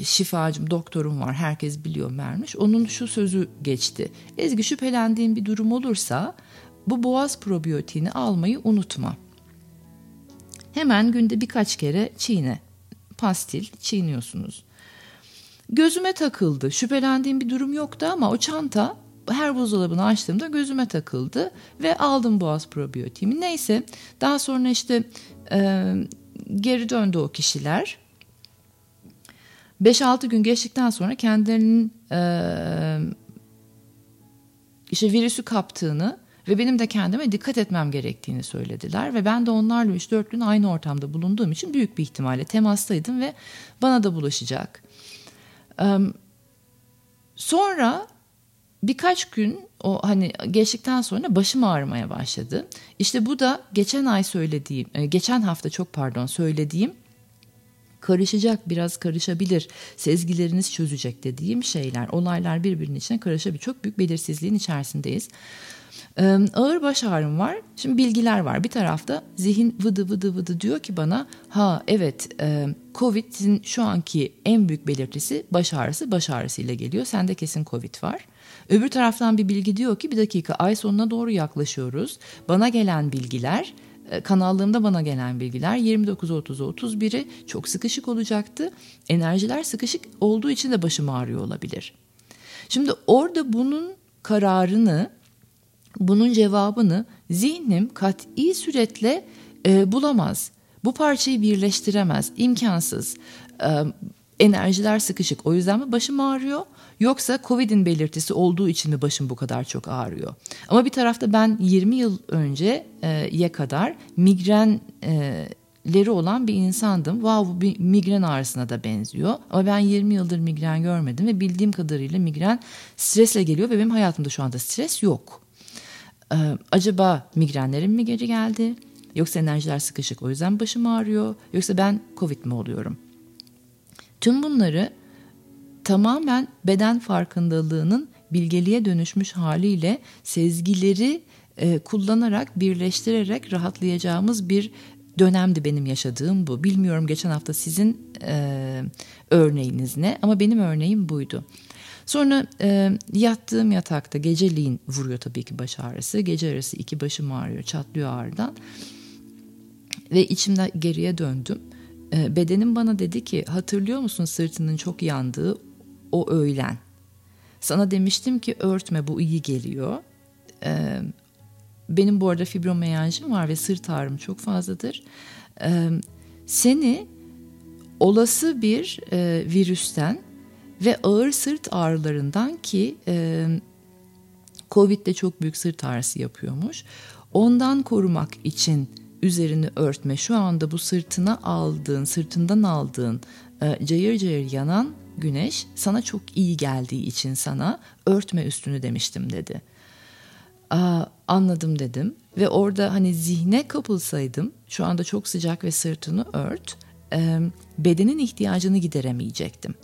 şifacım, 0.03 0.69
doktorum 0.69 1.21
var. 1.21 1.33
Herkes 1.33 1.83
biliyor 1.83 2.17
vermiş. 2.17 2.55
Onun 2.55 2.85
şu 2.85 3.07
sözü 3.07 3.49
geçti. 3.61 4.11
Ezgi 4.37 4.63
şüphelendiğin 4.63 5.35
bir 5.35 5.45
durum 5.45 5.71
olursa 5.71 6.35
bu 6.87 7.03
boğaz 7.03 7.39
probiyotiğini 7.39 8.11
almayı 8.11 8.61
unutma. 8.63 9.15
Hemen 10.77 11.11
günde 11.11 11.41
birkaç 11.41 11.75
kere 11.75 12.09
çiğne. 12.17 12.59
Pastil 13.17 13.65
çiğniyorsunuz. 13.79 14.63
Gözüme 15.69 16.13
takıldı. 16.13 16.71
Şüphelendiğim 16.71 17.41
bir 17.41 17.49
durum 17.49 17.73
yoktu 17.73 18.05
ama 18.05 18.29
o 18.29 18.37
çanta 18.37 18.97
her 19.29 19.55
buzdolabını 19.55 20.05
açtığımda 20.05 20.47
gözüme 20.47 20.87
takıldı 20.87 21.51
ve 21.81 21.97
aldım 21.97 22.41
boğaz 22.41 22.69
probiyotiğimi. 22.69 23.41
Neyse 23.41 23.83
daha 24.21 24.39
sonra 24.39 24.69
işte 24.69 25.03
e, 25.51 25.93
geri 26.55 26.89
döndü 26.89 27.17
o 27.17 27.27
kişiler. 27.27 27.97
5-6 29.83 30.27
gün 30.27 30.43
geçtikten 30.43 30.89
sonra 30.89 31.15
kendilerinin 31.15 31.93
e, 32.11 32.19
işte 34.91 35.11
virüsü 35.11 35.43
kaptığını 35.43 36.17
ve 36.47 36.57
benim 36.57 36.79
de 36.79 36.87
kendime 36.87 37.31
dikkat 37.31 37.57
etmem 37.57 37.91
gerektiğini 37.91 38.43
söylediler 38.43 39.13
ve 39.13 39.25
ben 39.25 39.45
de 39.45 39.51
onlarla 39.51 39.91
3-4 39.91 40.29
gün 40.29 40.39
aynı 40.39 40.71
ortamda 40.71 41.13
bulunduğum 41.13 41.51
için 41.51 41.73
büyük 41.73 41.97
bir 41.97 42.03
ihtimalle 42.03 42.45
temastaydım 42.45 43.21
ve 43.21 43.33
bana 43.81 44.03
da 44.03 44.15
bulaşacak. 44.15 44.83
Sonra 47.35 48.07
birkaç 48.83 49.25
gün 49.25 49.59
o 49.83 49.99
hani 50.03 50.31
geçtikten 50.51 51.01
sonra 51.01 51.35
başım 51.35 51.63
ağrımaya 51.63 52.09
başladı. 52.09 52.67
İşte 52.99 53.25
bu 53.25 53.39
da 53.39 53.61
geçen 53.73 54.05
ay 54.05 54.23
söylediğim, 54.23 54.87
e, 54.93 55.05
geçen 55.05 55.41
hafta 55.41 55.69
çok 55.69 55.93
pardon 55.93 56.25
söylediğim 56.25 56.93
karışacak 57.99 58.69
biraz 58.69 58.97
karışabilir 58.97 59.67
sezgileriniz 59.97 60.73
çözecek 60.73 61.23
dediğim 61.23 61.63
şeyler 61.63 62.07
olaylar 62.07 62.63
birbirinin 62.63 62.95
içine 62.95 63.19
karışabilir 63.19 63.59
çok 63.59 63.83
büyük 63.83 63.99
belirsizliğin 63.99 64.55
içerisindeyiz 64.55 65.29
ağır 66.53 66.81
baş 66.81 67.03
ağrım 67.03 67.39
var. 67.39 67.57
Şimdi 67.75 67.97
bilgiler 67.97 68.39
var. 68.39 68.63
Bir 68.63 68.69
tarafta 68.69 69.23
zihin 69.35 69.77
vıdı 69.83 70.09
vıdı 70.09 70.35
vıdı 70.35 70.61
diyor 70.61 70.79
ki 70.79 70.97
bana 70.97 71.27
ha 71.49 71.83
evet 71.87 72.29
e, 72.41 72.67
Covid'in 72.95 73.61
şu 73.63 73.83
anki 73.83 74.33
en 74.45 74.69
büyük 74.69 74.87
belirtisi 74.87 75.45
baş 75.51 75.73
ağrısı. 75.73 76.11
Baş 76.11 76.29
ağrısıyla 76.29 76.73
geliyor. 76.73 77.05
Sende 77.05 77.35
kesin 77.35 77.65
Covid 77.65 78.03
var. 78.03 78.25
Öbür 78.69 78.89
taraftan 78.89 79.37
bir 79.37 79.49
bilgi 79.49 79.77
diyor 79.77 79.99
ki 79.99 80.11
bir 80.11 80.17
dakika 80.17 80.53
ay 80.53 80.75
sonuna 80.75 81.09
doğru 81.09 81.31
yaklaşıyoruz. 81.31 82.19
Bana 82.49 82.69
gelen 82.69 83.11
bilgiler 83.11 83.73
kanallığımda 84.23 84.83
bana 84.83 85.01
gelen 85.01 85.39
bilgiler 85.39 85.77
29-30'a 85.77 86.87
31'i 86.87 87.27
çok 87.47 87.69
sıkışık 87.69 88.07
olacaktı. 88.07 88.71
Enerjiler 89.09 89.63
sıkışık 89.63 90.01
olduğu 90.21 90.49
için 90.49 90.71
de 90.71 90.81
başım 90.81 91.09
ağrıyor 91.09 91.39
olabilir. 91.41 91.93
Şimdi 92.69 92.91
orada 93.07 93.53
bunun 93.53 93.91
kararını 94.23 95.09
bunun 95.99 96.33
cevabını 96.33 97.05
zihnim 97.29 97.93
kat'i 97.93 98.55
suretle 98.55 99.25
e, 99.65 99.91
bulamaz. 99.91 100.51
Bu 100.83 100.93
parçayı 100.93 101.41
birleştiremez, 101.41 102.31
imkansız. 102.37 103.15
E, 103.61 103.69
enerjiler 104.39 104.99
sıkışık. 104.99 105.45
O 105.45 105.53
yüzden 105.53 105.79
mi 105.79 105.91
başım 105.91 106.19
ağrıyor? 106.19 106.61
Yoksa 106.99 107.39
Covid'in 107.47 107.85
belirtisi 107.85 108.33
olduğu 108.33 108.69
için 108.69 108.91
mi 108.93 109.01
başım 109.01 109.29
bu 109.29 109.35
kadar 109.35 109.63
çok 109.63 109.87
ağrıyor? 109.87 110.33
Ama 110.67 110.85
bir 110.85 110.89
tarafta 110.89 111.33
ben 111.33 111.57
20 111.59 111.95
yıl 111.95 112.17
önceye 112.27 112.87
e, 113.03 113.51
kadar 113.51 113.95
migrenleri 114.17 116.09
olan 116.09 116.47
bir 116.47 116.53
insandım. 116.53 117.15
Wow 117.15 117.55
bu 117.55 117.61
bir 117.61 117.79
migren 117.79 118.21
ağrısına 118.21 118.69
da 118.69 118.83
benziyor. 118.83 119.35
Ama 119.49 119.65
ben 119.65 119.79
20 119.79 120.13
yıldır 120.13 120.39
migren 120.39 120.83
görmedim 120.83 121.27
ve 121.27 121.39
bildiğim 121.39 121.71
kadarıyla 121.71 122.19
migren 122.19 122.59
stresle 122.97 123.43
geliyor 123.43 123.69
ve 123.69 123.77
benim 123.77 123.91
hayatımda 123.91 124.29
şu 124.29 124.43
anda 124.43 124.59
stres 124.59 125.03
yok. 125.03 125.46
Ee, 126.33 126.35
acaba 126.71 127.29
migrenlerim 127.35 127.91
mi 127.91 128.05
geri 128.05 128.27
geldi? 128.27 128.75
Yoksa 129.15 129.39
enerjiler 129.39 129.79
sıkışık 129.79 130.21
o 130.21 130.29
yüzden 130.29 130.59
başım 130.59 130.87
ağrıyor? 130.87 131.35
Yoksa 131.53 131.77
ben 131.77 132.01
Covid 132.17 132.45
mi 132.45 132.53
oluyorum? 132.53 132.97
Tüm 134.21 134.43
bunları 134.43 134.89
tamamen 135.83 136.47
beden 136.65 136.99
farkındalığının 136.99 138.09
bilgeliğe 138.31 138.85
dönüşmüş 138.85 139.31
haliyle 139.33 140.01
sezgileri 140.23 141.21
e, 141.57 141.79
kullanarak, 141.79 142.59
birleştirerek 142.59 143.53
rahatlayacağımız 143.53 144.49
bir 144.49 144.71
dönemdi 145.19 145.65
benim 145.65 145.85
yaşadığım 145.85 146.47
bu. 146.47 146.63
Bilmiyorum 146.63 147.07
geçen 147.07 147.29
hafta 147.29 147.53
sizin 147.53 148.01
e, 148.21 148.83
örneğiniz 149.31 149.97
ne 149.97 150.17
ama 150.21 150.39
benim 150.39 150.59
örneğim 150.59 151.09
buydu. 151.09 151.45
Sonra 152.07 152.47
e, 152.61 152.91
yattığım 153.13 153.71
yatakta 153.71 154.17
geceliğin 154.17 154.79
vuruyor 154.87 155.17
tabii 155.17 155.43
ki 155.43 155.59
baş 155.59 155.79
ağrısı. 155.79 156.19
Gece 156.19 156.51
arası 156.51 156.77
iki 156.77 156.99
başım 156.99 157.31
ağrıyor, 157.31 157.63
çatlıyor 157.63 158.09
ağrıdan. 158.13 158.55
Ve 160.11 160.25
içimde 160.25 160.71
geriye 160.79 161.17
döndüm. 161.17 161.59
E, 162.13 162.35
bedenim 162.35 162.75
bana 162.75 162.99
dedi 162.99 163.23
ki 163.23 163.45
hatırlıyor 163.45 163.99
musun 163.99 164.25
sırtının 164.25 164.77
çok 164.77 165.01
yandığı 165.01 165.57
o 166.11 166.29
öğlen. 166.29 166.77
Sana 167.59 167.91
demiştim 167.91 168.39
ki 168.39 168.55
örtme 168.59 169.07
bu 169.07 169.21
iyi 169.21 169.41
geliyor. 169.41 169.97
E, 170.63 171.01
benim 171.89 172.21
bu 172.21 172.29
arada 172.29 172.45
fibromiyalji 172.45 173.31
var 173.31 173.47
ve 173.47 173.55
sırt 173.55 173.89
ağrım 173.89 174.17
çok 174.17 174.39
fazladır. 174.39 175.03
E, 175.61 175.89
seni 176.45 177.07
olası 177.99 178.61
bir 178.61 178.99
e, 179.11 179.45
virüsten 179.45 180.26
ve 180.81 180.97
ağır 181.03 181.31
sırt 181.31 181.67
ağrılarından 181.71 182.57
ki 182.57 182.95
e, 183.07 183.47
Covid 184.71 185.05
de 185.05 185.13
çok 185.13 185.41
büyük 185.41 185.57
sırt 185.57 185.83
ağrısı 185.83 186.21
yapıyormuş. 186.21 186.83
Ondan 187.33 187.83
korumak 187.83 188.29
için 188.43 188.89
üzerini 189.23 189.69
örtme. 189.75 190.17
Şu 190.17 190.35
anda 190.35 190.71
bu 190.71 190.77
sırtına 190.77 191.39
aldığın, 191.43 192.05
sırtından 192.05 192.63
aldığın 192.63 193.21
e, 193.61 193.85
cayır 193.85 194.17
cayır 194.17 194.51
yanan 194.51 194.93
güneş 195.17 195.67
sana 195.75 196.01
çok 196.01 196.37
iyi 196.37 196.57
geldiği 196.57 197.05
için 197.05 197.33
sana 197.33 197.79
örtme 198.05 198.43
üstünü 198.43 198.83
demiştim 198.83 199.31
dedi. 199.31 199.61
Aa, 200.69 201.05
anladım 201.27 201.79
dedim 201.79 202.15
ve 202.37 202.49
orada 202.49 202.93
hani 202.93 203.13
zihne 203.13 203.67
kapılsaydım 203.67 204.51
şu 204.67 204.85
anda 204.85 205.03
çok 205.03 205.27
sıcak 205.27 205.63
ve 205.63 205.71
sırtını 205.71 206.25
ört 206.33 206.77
e, 207.13 207.39
bedenin 207.77 208.17
ihtiyacını 208.19 208.77
gideremeyecektim. 208.77 209.75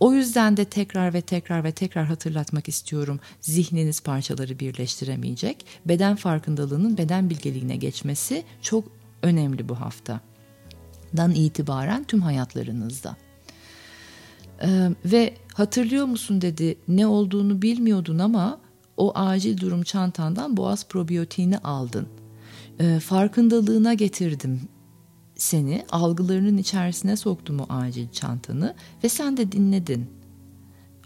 O 0.00 0.12
yüzden 0.12 0.56
de 0.56 0.64
tekrar 0.64 1.14
ve 1.14 1.20
tekrar 1.20 1.64
ve 1.64 1.72
tekrar 1.72 2.06
hatırlatmak 2.06 2.68
istiyorum. 2.68 3.20
Zihniniz 3.40 4.00
parçaları 4.00 4.58
birleştiremeyecek. 4.58 5.66
Beden 5.86 6.16
farkındalığının 6.16 6.98
beden 6.98 7.30
bilgeliğine 7.30 7.76
geçmesi 7.76 8.44
çok 8.62 8.84
önemli 9.22 9.68
bu 9.68 9.80
hafta. 9.80 10.20
Dan 11.16 11.30
itibaren 11.30 12.04
tüm 12.04 12.22
hayatlarınızda. 12.22 13.16
Ee, 14.62 14.90
ve 15.04 15.34
hatırlıyor 15.54 16.06
musun 16.06 16.40
dedi 16.40 16.78
ne 16.88 17.06
olduğunu 17.06 17.62
bilmiyordun 17.62 18.18
ama 18.18 18.60
o 18.96 19.12
acil 19.14 19.60
durum 19.60 19.82
çantandan 19.82 20.56
boğaz 20.56 20.88
probiyotiğini 20.88 21.58
aldın. 21.58 22.08
Ee, 22.80 23.00
farkındalığına 23.00 23.94
getirdim 23.94 24.60
seni 25.36 25.84
algılarının 25.90 26.56
içerisine 26.56 27.16
soktu 27.16 27.52
mu 27.52 27.66
acil 27.68 28.08
çantanı 28.08 28.74
ve 29.04 29.08
sen 29.08 29.36
de 29.36 29.52
dinledin. 29.52 30.06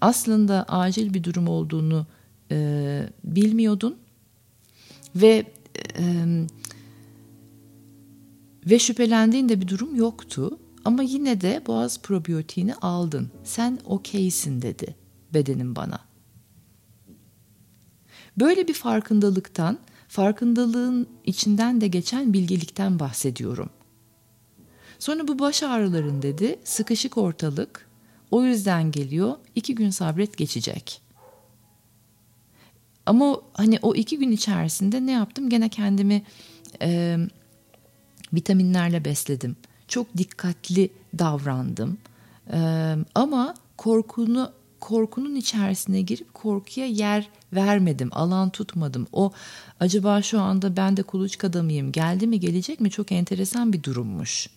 Aslında 0.00 0.64
acil 0.68 1.14
bir 1.14 1.24
durum 1.24 1.48
olduğunu 1.48 2.06
e, 2.50 3.08
bilmiyordun 3.24 3.96
ve 5.16 5.52
e, 5.98 6.26
ve 8.66 8.78
şüphelendiğinde 8.78 9.60
bir 9.60 9.68
durum 9.68 9.96
yoktu 9.96 10.58
ama 10.84 11.02
yine 11.02 11.40
de 11.40 11.62
boğaz 11.66 12.02
probiyotiğini 12.02 12.74
aldın. 12.74 13.30
Sen 13.44 13.78
okeysin 13.84 14.62
dedi 14.62 14.94
bedenim 15.34 15.76
bana. 15.76 15.98
Böyle 18.36 18.68
bir 18.68 18.74
farkındalıktan, 18.74 19.78
farkındalığın 20.08 21.06
içinden 21.24 21.80
de 21.80 21.88
geçen 21.88 22.32
bilgelikten 22.32 22.98
bahsediyorum. 22.98 23.70
Sonra 24.98 25.28
bu 25.28 25.38
baş 25.38 25.62
ağrıların 25.62 26.22
dedi 26.22 26.58
sıkışık 26.64 27.18
ortalık 27.18 27.88
o 28.30 28.44
yüzden 28.44 28.90
geliyor 28.90 29.36
iki 29.54 29.74
gün 29.74 29.90
sabret 29.90 30.36
geçecek. 30.36 31.00
Ama 33.06 33.40
hani 33.52 33.78
o 33.82 33.94
iki 33.94 34.18
gün 34.18 34.30
içerisinde 34.30 35.06
ne 35.06 35.12
yaptım? 35.12 35.50
Gene 35.50 35.68
kendimi 35.68 36.22
e, 36.82 37.18
vitaminlerle 38.32 39.04
besledim. 39.04 39.56
Çok 39.88 40.16
dikkatli 40.16 40.90
davrandım. 41.18 41.98
E, 42.52 42.94
ama 43.14 43.54
korkunu 43.76 44.52
korkunun 44.80 45.34
içerisine 45.34 46.00
girip 46.00 46.34
korkuya 46.34 46.86
yer 46.86 47.28
vermedim, 47.52 48.08
alan 48.12 48.50
tutmadım. 48.50 49.06
O 49.12 49.32
acaba 49.80 50.22
şu 50.22 50.40
anda 50.40 50.76
ben 50.76 50.96
de 50.96 51.02
kuluçkada 51.02 51.62
mıyım, 51.62 51.92
geldi 51.92 52.26
mi 52.26 52.40
gelecek 52.40 52.80
mi 52.80 52.90
çok 52.90 53.12
enteresan 53.12 53.72
bir 53.72 53.82
durummuş. 53.82 54.48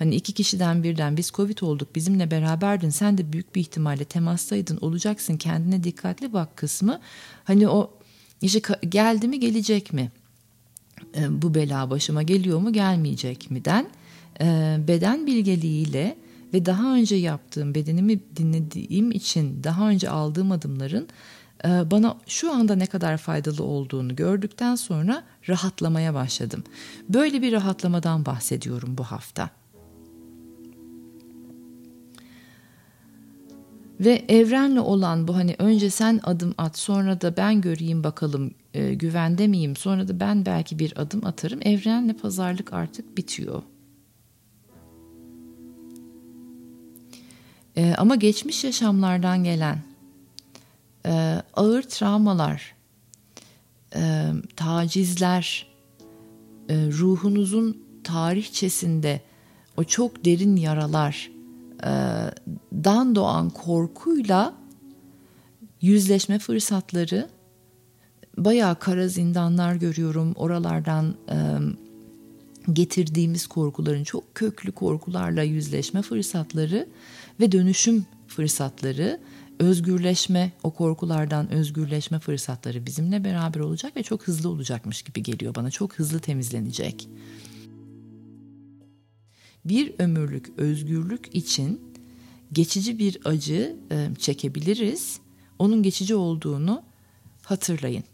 Hani 0.00 0.14
iki 0.14 0.32
kişiden 0.32 0.82
birden 0.82 1.16
biz 1.16 1.30
Covid 1.30 1.58
olduk 1.58 1.94
bizimle 1.94 2.30
beraberdin 2.30 2.90
sen 2.90 3.18
de 3.18 3.32
büyük 3.32 3.54
bir 3.54 3.60
ihtimalle 3.60 4.04
temastaydın 4.04 4.78
olacaksın 4.80 5.36
kendine 5.36 5.84
dikkatli 5.84 6.32
bak 6.32 6.56
kısmı. 6.56 7.00
Hani 7.44 7.68
o 7.68 7.90
işte 8.42 8.60
geldi 8.88 9.28
mi 9.28 9.40
gelecek 9.40 9.92
mi? 9.92 10.10
E, 11.14 11.42
bu 11.42 11.54
bela 11.54 11.90
başıma 11.90 12.22
geliyor 12.22 12.58
mu 12.58 12.72
gelmeyecek 12.72 13.50
mi 13.50 13.64
den 13.64 13.86
e, 14.40 14.76
beden 14.88 15.26
bilgeliğiyle 15.26 16.16
ve 16.54 16.66
daha 16.66 16.94
önce 16.94 17.16
yaptığım 17.16 17.74
bedenimi 17.74 18.20
dinlediğim 18.36 19.10
için 19.10 19.64
daha 19.64 19.88
önce 19.88 20.10
aldığım 20.10 20.52
adımların 20.52 21.08
e, 21.64 21.68
bana 21.90 22.16
şu 22.26 22.52
anda 22.52 22.74
ne 22.74 22.86
kadar 22.86 23.16
faydalı 23.16 23.64
olduğunu 23.64 24.16
gördükten 24.16 24.74
sonra 24.74 25.24
rahatlamaya 25.48 26.14
başladım. 26.14 26.64
Böyle 27.08 27.42
bir 27.42 27.52
rahatlamadan 27.52 28.26
bahsediyorum 28.26 28.98
bu 28.98 29.04
hafta. 29.04 29.59
Ve 34.00 34.24
evrenle 34.28 34.80
olan 34.80 35.28
bu 35.28 35.36
hani 35.36 35.56
önce 35.58 35.90
sen 35.90 36.20
adım 36.22 36.54
at 36.58 36.78
sonra 36.78 37.20
da 37.20 37.36
ben 37.36 37.60
göreyim 37.60 38.04
bakalım 38.04 38.54
e, 38.74 38.94
güvende 38.94 39.46
miyim 39.46 39.76
sonra 39.76 40.08
da 40.08 40.20
ben 40.20 40.46
belki 40.46 40.78
bir 40.78 40.92
adım 41.00 41.26
atarım. 41.26 41.60
Evrenle 41.62 42.12
pazarlık 42.12 42.72
artık 42.72 43.16
bitiyor. 43.16 43.62
E, 47.76 47.94
ama 47.98 48.16
geçmiş 48.16 48.64
yaşamlardan 48.64 49.44
gelen 49.44 49.78
e, 51.06 51.42
ağır 51.54 51.82
travmalar, 51.82 52.74
e, 53.96 54.24
tacizler, 54.56 55.66
e, 56.68 56.74
ruhunuzun 56.74 57.82
tarihçesinde 58.04 59.20
o 59.76 59.84
çok 59.84 60.24
derin 60.24 60.56
yaralar, 60.56 61.30
dan 62.72 63.14
doğan 63.14 63.50
korkuyla 63.50 64.54
yüzleşme 65.80 66.38
fırsatları 66.38 67.28
bayağı 68.36 68.78
kara 68.78 69.08
zindanlar 69.08 69.74
görüyorum. 69.74 70.32
Oralardan 70.32 71.14
e, 71.28 71.36
getirdiğimiz 72.72 73.46
korkuların 73.46 74.04
çok 74.04 74.34
köklü 74.34 74.72
korkularla 74.72 75.42
yüzleşme 75.42 76.02
fırsatları 76.02 76.88
ve 77.40 77.52
dönüşüm 77.52 78.06
fırsatları, 78.26 79.20
özgürleşme, 79.58 80.52
o 80.62 80.70
korkulardan 80.70 81.52
özgürleşme 81.52 82.18
fırsatları 82.18 82.86
bizimle 82.86 83.24
beraber 83.24 83.60
olacak 83.60 83.96
ve 83.96 84.02
çok 84.02 84.28
hızlı 84.28 84.48
olacakmış 84.48 85.02
gibi 85.02 85.22
geliyor 85.22 85.54
bana. 85.54 85.70
Çok 85.70 85.94
hızlı 85.94 86.20
temizlenecek 86.20 87.08
bir 89.64 89.94
ömürlük 89.98 90.58
özgürlük 90.58 91.34
için 91.34 91.80
geçici 92.52 92.98
bir 92.98 93.18
acı 93.24 93.76
e, 93.92 94.08
çekebiliriz. 94.18 95.20
Onun 95.58 95.82
geçici 95.82 96.14
olduğunu 96.14 96.82
hatırlayın. 97.42 98.04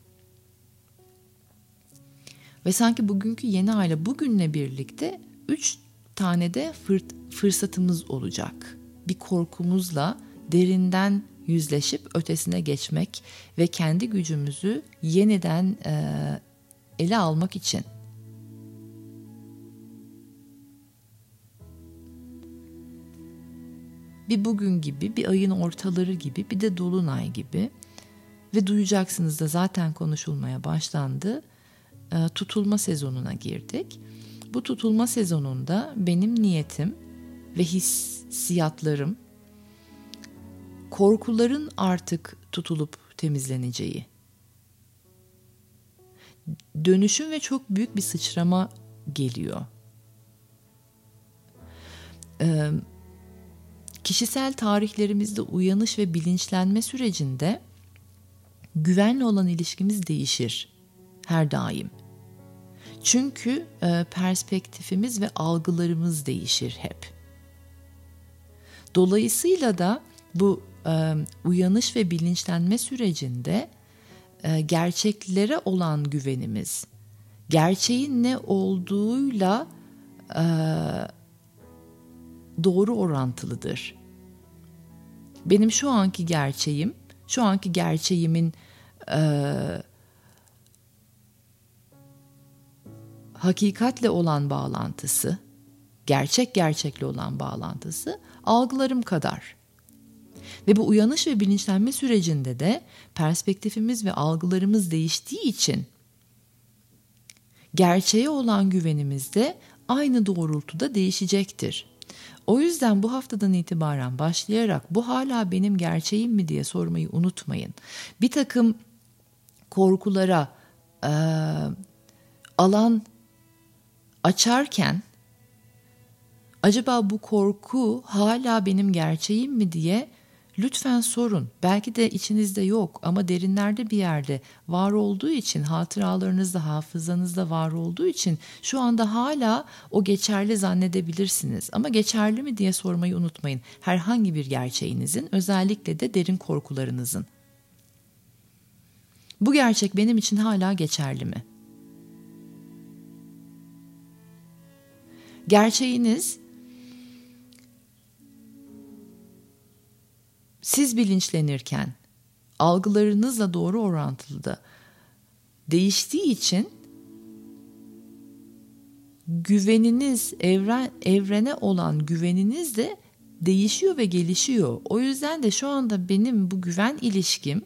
Ve 2.67 2.73
sanki 2.73 3.09
bugünkü 3.09 3.47
yeni 3.47 3.73
aile 3.73 4.07
bugünle 4.07 4.55
birlikte 4.55 5.21
üç 5.49 5.79
tane 6.17 6.55
de 6.55 6.73
fırt, 6.87 7.05
fırsatımız 7.31 8.11
olacak. 8.11 8.79
Bir 9.09 9.15
korkumuzla 9.15 10.19
derinden 10.53 11.23
yüzleşip 11.47 12.17
ötesine 12.17 12.61
geçmek 12.61 13.23
ve 13.59 13.67
kendi 13.67 14.09
gücümüzü 14.11 14.83
yeniden 15.03 15.77
e, 15.87 15.93
ele 16.99 17.19
almak 17.19 17.57
için 17.57 17.81
Bir 24.29 24.45
bugün 24.45 24.81
gibi, 24.81 25.17
bir 25.17 25.29
ayın 25.29 25.51
ortaları 25.51 26.13
gibi, 26.13 26.47
bir 26.51 26.61
de 26.61 26.77
dolunay 26.77 27.33
gibi 27.33 27.71
ve 28.55 28.67
duyacaksınız 28.67 29.41
da 29.41 29.47
zaten 29.47 29.93
konuşulmaya 29.93 30.65
başlandı. 30.65 31.43
E, 32.13 32.29
tutulma 32.35 32.79
sezonuna 32.79 33.33
girdik. 33.33 34.01
Bu 34.55 34.63
tutulma 34.63 35.07
sezonunda 35.07 35.95
benim 35.97 36.43
niyetim 36.43 36.95
ve 37.59 37.63
hissiyatlarım 37.63 39.17
korkuların 40.91 41.71
artık 41.77 42.37
tutulup 42.53 42.99
temizleneceği. 43.17 44.07
Dönüşüm 46.85 47.31
ve 47.31 47.41
çok 47.41 47.71
büyük 47.71 47.97
bir 47.97 48.03
sıçrama 48.03 48.69
geliyor. 49.13 49.67
Ee, 52.41 52.71
kişisel 54.07 54.53
tarihlerimizde 54.53 55.43
uyanış 55.43 55.99
ve 55.99 56.15
bilinçlenme 56.15 56.83
sürecinde 56.83 57.61
güvenle 58.77 59.25
olan 59.25 59.49
ilişkimiz 59.49 60.07
değişir 60.07 60.69
her 61.27 61.51
daim. 61.51 61.91
Çünkü 63.03 63.67
e, 63.83 64.05
perspektifimiz 64.11 65.21
ve 65.21 65.31
algılarımız 65.35 66.27
değişir 66.27 66.77
hep. 66.81 67.13
Dolayısıyla 68.95 69.79
da 69.79 70.03
bu 70.35 70.63
e, 70.87 71.15
uyanış 71.45 71.97
ve 71.97 72.11
bilinçlenme 72.11 72.79
sürecinde 72.79 73.71
e, 74.43 74.61
gerçeklere 74.61 75.61
olan 75.65 76.05
güvenimiz, 76.05 76.87
gerçeğin 77.49 78.23
ne 78.23 78.39
olduğuyla 78.39 79.67
doğru 82.65 82.97
orantılıdır. 82.97 83.95
Benim 85.47 85.73
şu 85.73 85.91
anki 85.91 86.27
gerçeğim, 86.27 86.95
şu 87.27 87.43
anki 87.43 87.73
gerçeğimin 87.73 88.53
e, 89.13 89.23
hakikatle 93.33 94.11
olan 94.11 94.51
bağlantısı, 94.51 95.39
gerçek 96.07 96.55
gerçekle 96.55 97.07
olan 97.07 97.41
bağlantısı 97.41 98.21
algılarım 98.45 99.03
kadar. 99.03 99.57
Ve 100.69 100.77
bu 100.77 100.87
uyanış 100.87 101.27
ve 101.27 101.41
bilinçlenme 101.41 101.93
sürecinde 101.93 102.59
de 102.59 102.83
perspektifimiz 103.15 104.05
ve 104.05 104.13
algılarımız 104.13 104.91
değiştiği 104.91 105.43
için 105.43 105.87
gerçeğe 107.75 108.29
olan 108.29 108.71
güvenimiz 108.71 109.35
de 109.35 109.59
aynı 109.89 110.27
doğrultuda 110.27 110.95
değişecektir. 110.95 111.96
O 112.47 112.61
yüzden 112.61 113.03
bu 113.03 113.13
haftadan 113.13 113.53
itibaren 113.53 114.19
başlayarak 114.19 114.95
bu 114.95 115.09
hala 115.09 115.51
benim 115.51 115.77
gerçeğim 115.77 116.33
mi 116.33 116.49
diye 116.49 116.65
sormayı 116.65 117.09
unutmayın. 117.13 117.75
Bir 118.21 118.31
takım 118.31 118.75
korkulara 119.71 120.49
e, 121.05 121.13
alan 122.59 123.03
açarken 124.25 125.03
acaba 126.63 127.11
bu 127.11 127.19
korku 127.19 128.03
hala 128.07 128.67
benim 128.67 128.93
gerçeğim 128.93 129.53
mi 129.53 129.73
diye 129.73 130.09
lütfen 130.59 131.01
sorun. 131.01 131.49
Belki 131.63 131.95
de 131.95 132.11
içinizde 132.11 132.63
yok 132.63 133.01
ama 133.03 133.29
derinlerde 133.29 133.91
bir 133.91 133.97
yerde 133.97 134.41
var 134.69 134.93
olduğu 134.93 135.31
için, 135.31 135.63
hatıralarınızda, 135.63 136.67
hafızanızda 136.67 137.51
var 137.51 137.73
olduğu 137.73 138.07
için 138.07 138.39
şu 138.63 138.81
anda 138.81 139.15
hala 139.15 139.65
o 139.91 140.05
geçerli 140.05 140.57
zannedebilirsiniz. 140.57 141.71
Ama 141.73 141.89
geçerli 141.89 142.43
mi 142.43 142.57
diye 142.57 142.73
sormayı 142.73 143.17
unutmayın. 143.17 143.61
Herhangi 143.81 144.35
bir 144.35 144.47
gerçeğinizin, 144.47 145.35
özellikle 145.35 146.01
de 146.01 146.15
derin 146.15 146.37
korkularınızın. 146.37 147.27
Bu 149.41 149.53
gerçek 149.53 149.97
benim 149.97 150.19
için 150.19 150.37
hala 150.37 150.73
geçerli 150.73 151.25
mi? 151.25 151.45
Gerçeğiniz 155.49 156.39
siz 160.67 160.97
bilinçlenirken 160.97 161.95
algılarınızla 162.59 163.55
doğru 163.55 163.83
orantılı 163.83 164.45
da 164.45 164.59
değiştiği 165.71 166.23
için 166.23 166.69
güveniniz 169.27 170.35
evren 170.41 170.91
evrene 171.03 171.55
olan 171.55 172.07
güveniniz 172.07 172.77
de 172.77 172.97
değişiyor 173.41 173.97
ve 173.97 174.05
gelişiyor. 174.05 174.81
O 174.85 175.01
yüzden 175.01 175.43
de 175.43 175.51
şu 175.51 175.69
anda 175.69 176.09
benim 176.09 176.51
bu 176.51 176.61
güven 176.61 176.99
ilişkim 177.01 177.63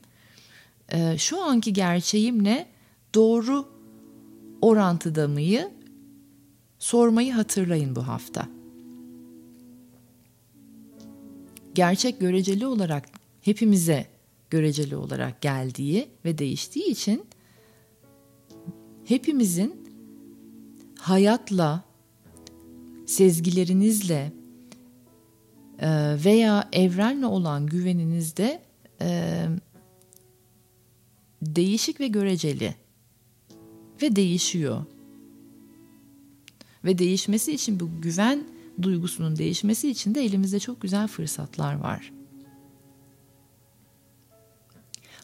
e, 0.89 1.19
şu 1.19 1.43
anki 1.43 1.73
gerçeğimle 1.73 2.67
doğru 3.15 3.69
orantıda 4.63 5.29
mıyı 5.29 5.71
sormayı 6.79 7.33
hatırlayın 7.33 7.97
bu 7.97 8.09
hafta. 8.09 8.60
Gerçek 11.75 12.21
göreceli 12.21 12.67
olarak 12.67 13.09
hepimize 13.41 14.07
göreceli 14.51 14.97
olarak 14.97 15.41
geldiği 15.41 16.09
ve 16.25 16.39
değiştiği 16.39 16.87
için 16.87 17.25
hepimizin 19.05 19.91
hayatla, 20.99 21.85
sezgilerinizle 23.07 24.33
e, 25.79 26.17
veya 26.25 26.69
evrenle 26.73 27.27
olan 27.27 27.67
güveninizde 27.67 28.63
e, 29.01 29.47
değişik 31.43 32.01
ve 32.01 32.09
göreceli 32.09 32.75
ve 34.03 34.17
değişiyor. 34.17 34.85
Ve 36.85 36.99
değişmesi 36.99 37.53
için 37.53 37.81
bu 37.81 37.89
güven 38.03 38.45
duygusunun 38.83 39.37
değişmesi 39.37 39.91
için 39.91 40.15
de 40.15 40.25
elimizde 40.25 40.61
çok 40.61 40.81
güzel 40.81 41.09
fırsatlar 41.09 41.75
var. 41.75 42.13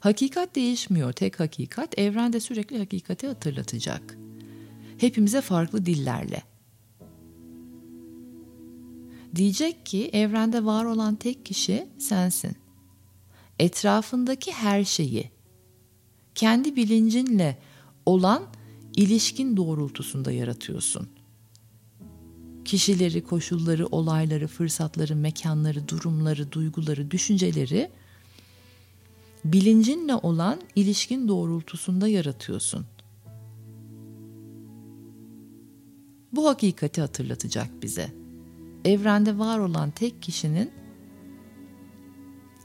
Hakikat 0.00 0.56
değişmiyor. 0.56 1.12
Tek 1.12 1.40
hakikat 1.40 1.98
evrende 1.98 2.40
sürekli 2.40 2.78
hakikati 2.78 3.26
hatırlatacak. 3.26 4.18
Hepimize 4.98 5.40
farklı 5.40 5.86
dillerle. 5.86 6.42
Diyecek 9.34 9.86
ki 9.86 10.10
evrende 10.12 10.64
var 10.64 10.84
olan 10.84 11.14
tek 11.14 11.46
kişi 11.46 11.88
sensin. 11.98 12.56
Etrafındaki 13.58 14.52
her 14.52 14.84
şeyi 14.84 15.30
kendi 16.34 16.76
bilincinle 16.76 17.58
olan 18.06 18.42
ilişkin 18.96 19.56
doğrultusunda 19.56 20.32
yaratıyorsun 20.32 21.15
kişileri, 22.66 23.24
koşulları, 23.24 23.86
olayları, 23.86 24.46
fırsatları, 24.46 25.16
mekanları, 25.16 25.88
durumları, 25.88 26.52
duyguları, 26.52 27.10
düşünceleri 27.10 27.90
bilincinle 29.44 30.14
olan 30.14 30.60
ilişkin 30.74 31.28
doğrultusunda 31.28 32.08
yaratıyorsun. 32.08 32.86
Bu 36.32 36.48
hakikati 36.48 37.00
hatırlatacak 37.00 37.82
bize. 37.82 38.12
Evrende 38.84 39.38
var 39.38 39.58
olan 39.58 39.90
tek 39.90 40.22
kişinin 40.22 40.70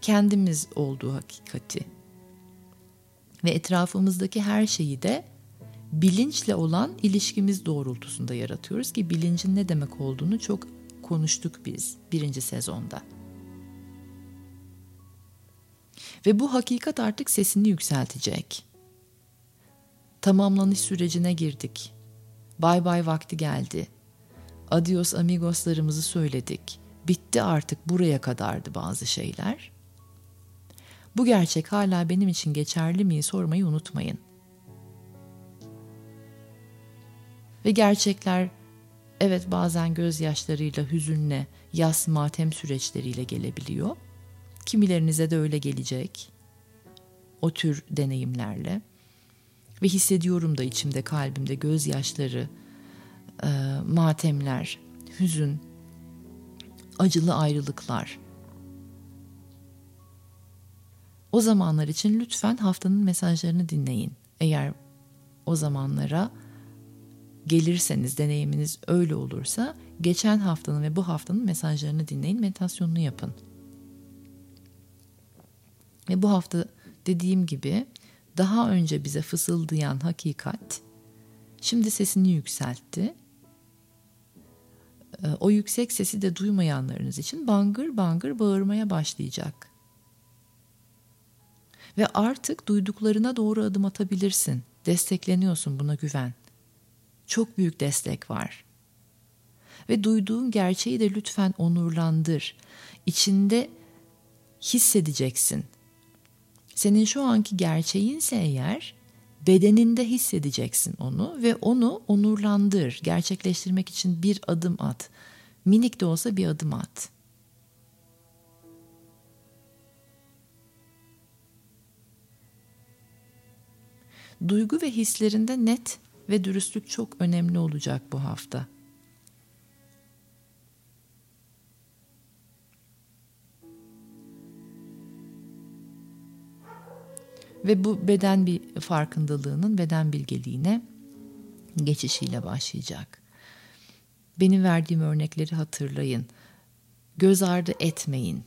kendimiz 0.02 0.68
olduğu 0.76 1.14
hakikati 1.14 1.86
ve 3.44 3.52
etrafımızdaki 3.52 4.42
her 4.42 4.68
şeyi 4.68 5.02
de 5.02 5.31
bilinçle 5.92 6.56
olan 6.56 6.92
ilişkimiz 7.04 7.66
doğrultusunda 7.66 8.34
yaratıyoruz 8.34 8.92
ki 8.92 9.10
bilincin 9.10 9.56
ne 9.56 9.70
demek 9.70 10.02
olduğunu 10.02 10.40
çok 10.40 10.68
konuştuk 11.02 11.66
biz 11.66 11.98
birinci 12.12 12.42
sezonda. 12.42 13.02
Ve 16.26 16.40
bu 16.40 16.54
hakikat 16.54 17.00
artık 17.00 17.30
sesini 17.30 17.70
yükseltecek. 17.70 18.66
Tamamlanış 20.22 20.80
sürecine 20.80 21.34
girdik. 21.34 21.94
Bay 22.60 22.86
bay 22.86 23.06
vakti 23.06 23.38
geldi. 23.38 23.88
Adios 24.72 25.14
amigoslarımızı 25.14 26.02
söyledik. 26.02 26.80
Bitti 27.08 27.42
artık 27.42 27.90
buraya 27.90 28.22
kadardı 28.22 28.76
bazı 28.76 29.06
şeyler. 29.06 29.72
Bu 31.18 31.26
gerçek 31.26 31.72
hala 31.72 32.10
benim 32.10 32.28
için 32.28 32.54
geçerli 32.54 33.06
mi 33.06 33.24
sormayı 33.24 33.68
unutmayın.'' 33.68 34.31
Ve 37.66 37.72
gerçekler 37.72 38.50
evet 39.20 39.52
bazen 39.52 39.94
gözyaşlarıyla, 39.94 40.92
hüzünle, 40.92 41.48
yas 41.74 42.08
matem 42.08 42.54
süreçleriyle 42.54 43.24
gelebiliyor. 43.24 43.96
Kimilerinize 44.66 45.30
de 45.30 45.38
öyle 45.38 45.58
gelecek. 45.58 46.32
O 47.42 47.52
tür 47.52 47.84
deneyimlerle. 47.90 48.82
Ve 49.84 49.88
hissediyorum 49.88 50.58
da 50.58 50.64
içimde, 50.64 51.02
kalbimde 51.02 51.56
gözyaşları, 51.56 52.50
e, 53.44 53.48
matemler, 53.88 54.80
hüzün, 55.20 55.60
acılı 57.00 57.36
ayrılıklar. 57.36 58.20
O 61.32 61.42
zamanlar 61.42 61.88
için 61.88 62.20
lütfen 62.20 62.58
haftanın 62.58 63.04
mesajlarını 63.04 63.70
dinleyin. 63.70 64.14
Eğer 64.40 64.74
o 65.46 65.56
zamanlara 65.56 66.32
gelirseniz 67.52 68.18
deneyiminiz 68.18 68.80
öyle 68.88 69.16
olursa 69.16 69.76
geçen 70.02 70.38
haftanın 70.38 70.84
ve 70.84 70.96
bu 70.96 71.08
haftanın 71.08 71.46
mesajlarını 71.46 72.08
dinleyin, 72.08 72.42
meditasyonunu 72.42 73.00
yapın. 73.00 73.34
Ve 76.10 76.22
bu 76.22 76.30
hafta 76.30 76.66
dediğim 77.08 77.46
gibi 77.46 77.86
daha 78.38 78.70
önce 78.72 79.04
bize 79.04 79.22
fısıldayan 79.22 80.00
hakikat 80.00 80.82
şimdi 81.62 81.92
sesini 81.92 82.32
yükseltti. 82.32 83.14
Ee, 85.24 85.28
o 85.40 85.50
yüksek 85.50 85.92
sesi 85.92 86.22
de 86.22 86.36
duymayanlarınız 86.36 87.20
için 87.20 87.48
bangır 87.48 87.98
bangır 87.98 88.40
bağırmaya 88.40 88.90
başlayacak. 88.90 89.68
Ve 91.98 92.08
artık 92.08 92.68
duyduklarına 92.68 93.36
doğru 93.36 93.64
adım 93.64 93.86
atabilirsin. 93.86 94.64
Destekleniyorsun 94.86 95.80
buna 95.80 95.96
güven 95.96 96.34
çok 97.32 97.58
büyük 97.58 97.80
destek 97.80 98.30
var. 98.30 98.64
Ve 99.90 100.04
duyduğun 100.04 100.52
gerçeği 100.52 101.00
de 101.00 101.10
lütfen 101.10 101.54
onurlandır. 101.58 102.56
İçinde 103.06 103.70
hissedeceksin. 104.62 105.66
Senin 106.76 107.06
şu 107.06 107.24
anki 107.24 107.58
gerçeğinse 107.58 108.36
eğer 108.36 108.94
bedeninde 109.48 110.06
hissedeceksin 110.06 110.94
onu 111.00 111.38
ve 111.44 111.56
onu 111.56 112.02
onurlandır. 112.08 113.00
Gerçekleştirmek 113.04 113.90
için 113.90 114.24
bir 114.24 114.40
adım 114.48 114.76
at. 114.80 115.10
Minik 115.66 116.02
de 116.02 116.06
olsa 116.06 116.38
bir 116.38 116.48
adım 116.48 116.74
at. 116.74 117.10
Duygu 124.48 124.82
ve 124.82 124.92
hislerinde 124.92 125.66
net 125.66 126.00
ve 126.32 126.44
dürüstlük 126.44 126.90
çok 126.90 127.22
önemli 127.22 127.60
olacak 127.60 128.02
bu 128.12 128.24
hafta. 128.24 128.68
Ve 137.66 137.84
bu 137.84 138.08
beden 138.08 138.46
bir 138.46 138.80
farkındalığının 138.80 139.78
beden 139.78 140.14
bilgeliğine 140.14 140.82
geçişiyle 141.84 142.44
başlayacak. 142.44 143.22
Benim 144.40 144.64
verdiğim 144.64 145.02
örnekleri 145.02 145.56
hatırlayın. 145.56 146.26
Göz 147.18 147.44
ardı 147.44 147.72
etmeyin. 147.80 148.44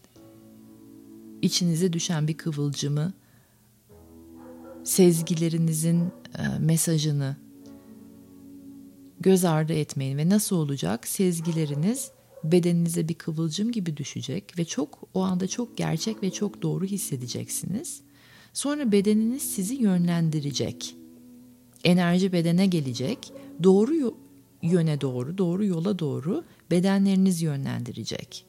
İçinize 1.42 1.92
düşen 1.92 2.29
bir 2.29 2.37
kıvılcımı, 2.37 3.12
sezgilerinizin 4.85 6.12
e, 6.38 6.59
mesajını 6.59 7.43
göz 9.25 9.45
ardı 9.45 9.73
etmeyin 9.73 10.19
ve 10.19 10.29
nasıl 10.29 10.57
olacak? 10.57 11.09
Sezgileriniz 11.09 12.11
bedeninize 12.45 13.09
bir 13.09 13.15
kıvılcım 13.15 13.73
gibi 13.73 13.97
düşecek 13.97 14.59
ve 14.59 14.65
çok 14.65 15.09
o 15.15 15.21
anda 15.21 15.49
çok 15.49 15.77
gerçek 15.77 16.23
ve 16.23 16.31
çok 16.31 16.63
doğru 16.63 16.85
hissedeceksiniz. 16.85 18.01
Sonra 18.53 18.93
bedeniniz 18.93 19.43
sizi 19.43 19.75
yönlendirecek. 19.75 20.97
Enerji 21.85 22.33
bedene 22.33 22.67
gelecek. 22.67 23.33
Doğru 23.63 24.15
yöne 24.63 25.01
doğru, 25.01 25.39
doğru 25.39 25.65
yola 25.65 25.99
doğru 25.99 26.45
bedenleriniz 26.71 27.43
yönlendirecek. 27.43 28.47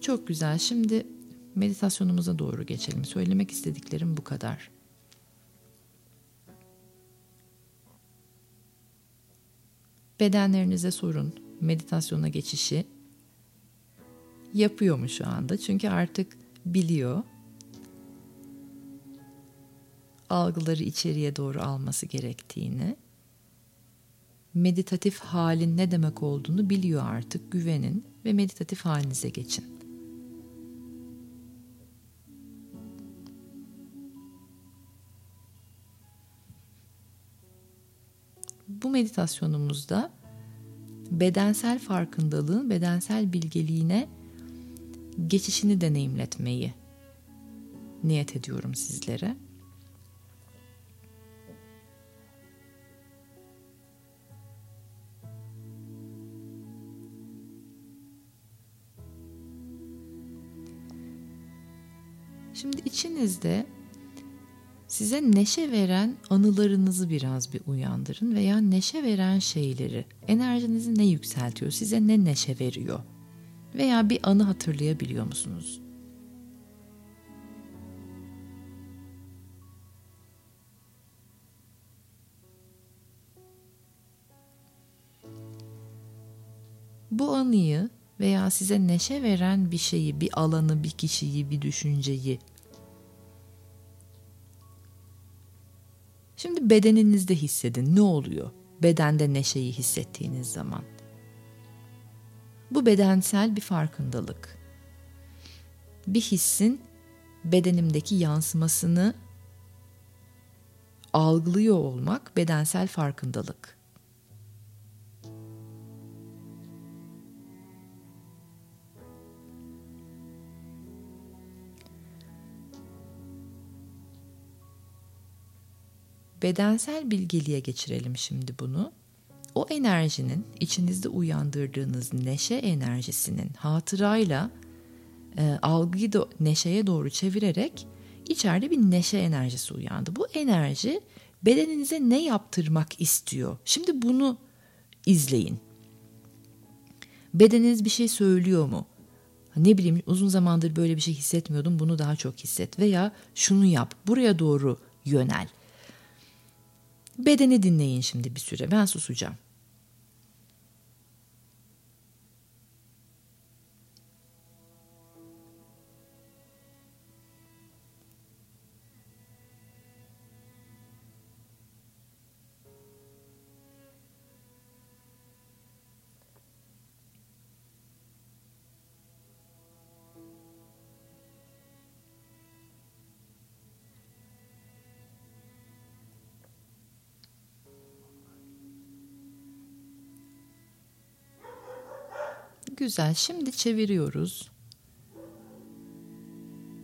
Çok 0.00 0.26
güzel. 0.26 0.58
Şimdi 0.58 1.06
meditasyonumuza 1.54 2.38
doğru 2.38 2.66
geçelim. 2.66 3.04
Söylemek 3.04 3.50
istediklerim 3.50 4.16
bu 4.16 4.24
kadar. 4.24 4.70
Bedenlerinize 10.20 10.90
sorun. 10.90 11.34
Meditasyona 11.60 12.28
geçişi 12.28 12.86
yapıyor 14.54 14.98
mu 14.98 15.08
şu 15.08 15.26
anda? 15.28 15.58
Çünkü 15.58 15.88
artık 15.88 16.36
biliyor. 16.66 17.22
Algıları 20.30 20.82
içeriye 20.82 21.36
doğru 21.36 21.60
alması 21.60 22.06
gerektiğini. 22.06 22.96
Meditatif 24.54 25.18
halin 25.18 25.76
ne 25.76 25.90
demek 25.90 26.22
olduğunu 26.22 26.70
biliyor 26.70 27.02
artık. 27.04 27.52
Güvenin 27.52 28.04
ve 28.24 28.32
meditatif 28.32 28.80
halinize 28.80 29.28
geçin. 29.28 29.81
Meditasyonumuzda 38.92 40.10
bedensel 41.10 41.78
farkındalığın 41.78 42.70
bedensel 42.70 43.32
bilgeliğine 43.32 44.08
geçişini 45.26 45.80
deneyimletmeyi 45.80 46.74
niyet 48.04 48.36
ediyorum 48.36 48.74
sizlere. 48.74 49.36
Şimdi 62.54 62.82
içinizde 62.84 63.66
size 64.92 65.22
neşe 65.30 65.72
veren 65.72 66.16
anılarınızı 66.30 67.10
biraz 67.10 67.52
bir 67.52 67.60
uyandırın 67.66 68.34
veya 68.34 68.58
neşe 68.58 69.02
veren 69.02 69.38
şeyleri, 69.38 70.04
enerjinizi 70.28 70.98
ne 70.98 71.06
yükseltiyor, 71.06 71.70
size 71.70 72.06
ne 72.06 72.24
neşe 72.24 72.58
veriyor? 72.60 73.00
veya 73.74 74.10
bir 74.10 74.18
anı 74.22 74.42
hatırlayabiliyor 74.42 75.26
musunuz? 75.26 75.80
Bu 87.10 87.34
anıyı 87.34 87.90
veya 88.20 88.50
size 88.50 88.86
neşe 88.86 89.22
veren 89.22 89.70
bir 89.70 89.78
şeyi, 89.78 90.20
bir 90.20 90.40
alanı, 90.40 90.84
bir 90.84 90.90
kişiyi, 90.90 91.50
bir 91.50 91.62
düşünceyi 91.62 92.38
Şimdi 96.42 96.70
bedeninizde 96.70 97.34
hissedin. 97.34 97.96
Ne 97.96 98.00
oluyor? 98.00 98.50
Bedende 98.82 99.32
neşeyi 99.32 99.72
hissettiğiniz 99.72 100.52
zaman. 100.52 100.82
Bu 102.70 102.86
bedensel 102.86 103.56
bir 103.56 103.60
farkındalık. 103.60 104.58
Bir 106.06 106.20
hissin 106.20 106.80
bedenimdeki 107.44 108.14
yansımasını 108.14 109.14
algılıyor 111.12 111.76
olmak 111.76 112.36
bedensel 112.36 112.88
farkındalık. 112.88 113.78
Bedensel 126.42 127.10
bilgeliğe 127.10 127.60
geçirelim 127.60 128.16
şimdi 128.16 128.54
bunu 128.60 128.92
o 129.54 129.66
enerjinin 129.70 130.46
içinizde 130.60 131.08
uyandırdığınız 131.08 132.12
neşe 132.12 132.54
enerjisinin 132.54 133.50
hatırayla 133.56 134.50
e, 135.38 135.58
algıyı 135.62 136.12
da 136.12 136.26
neşeye 136.40 136.86
doğru 136.86 137.10
çevirerek 137.10 137.86
içeride 138.28 138.70
bir 138.70 138.78
neşe 138.78 139.18
enerjisi 139.18 139.74
uyandı. 139.74 140.16
Bu 140.16 140.26
enerji 140.26 141.00
bedeninize 141.42 142.00
ne 142.00 142.24
yaptırmak 142.24 143.00
istiyor? 143.00 143.58
Şimdi 143.64 144.02
bunu 144.02 144.38
izleyin. 145.06 145.58
Bedeniniz 147.34 147.84
bir 147.84 147.90
şey 147.90 148.08
söylüyor 148.08 148.66
mu? 148.66 148.86
Ne 149.56 149.78
bileyim 149.78 150.02
uzun 150.06 150.28
zamandır 150.28 150.76
böyle 150.76 150.96
bir 150.96 151.00
şey 151.00 151.14
hissetmiyordum 151.14 151.78
bunu 151.78 151.98
daha 151.98 152.16
çok 152.16 152.38
hisset 152.38 152.78
veya 152.78 153.12
şunu 153.34 153.64
yap 153.64 153.94
buraya 154.06 154.38
doğru 154.38 154.78
yönel. 155.04 155.48
Bedeni 157.18 157.62
dinleyin 157.62 158.00
şimdi 158.00 158.34
bir 158.34 158.40
süre 158.40 158.70
ben 158.70 158.84
susacağım. 158.84 159.34
Güzel. 192.82 193.14
Şimdi 193.14 193.52
çeviriyoruz. 193.52 194.50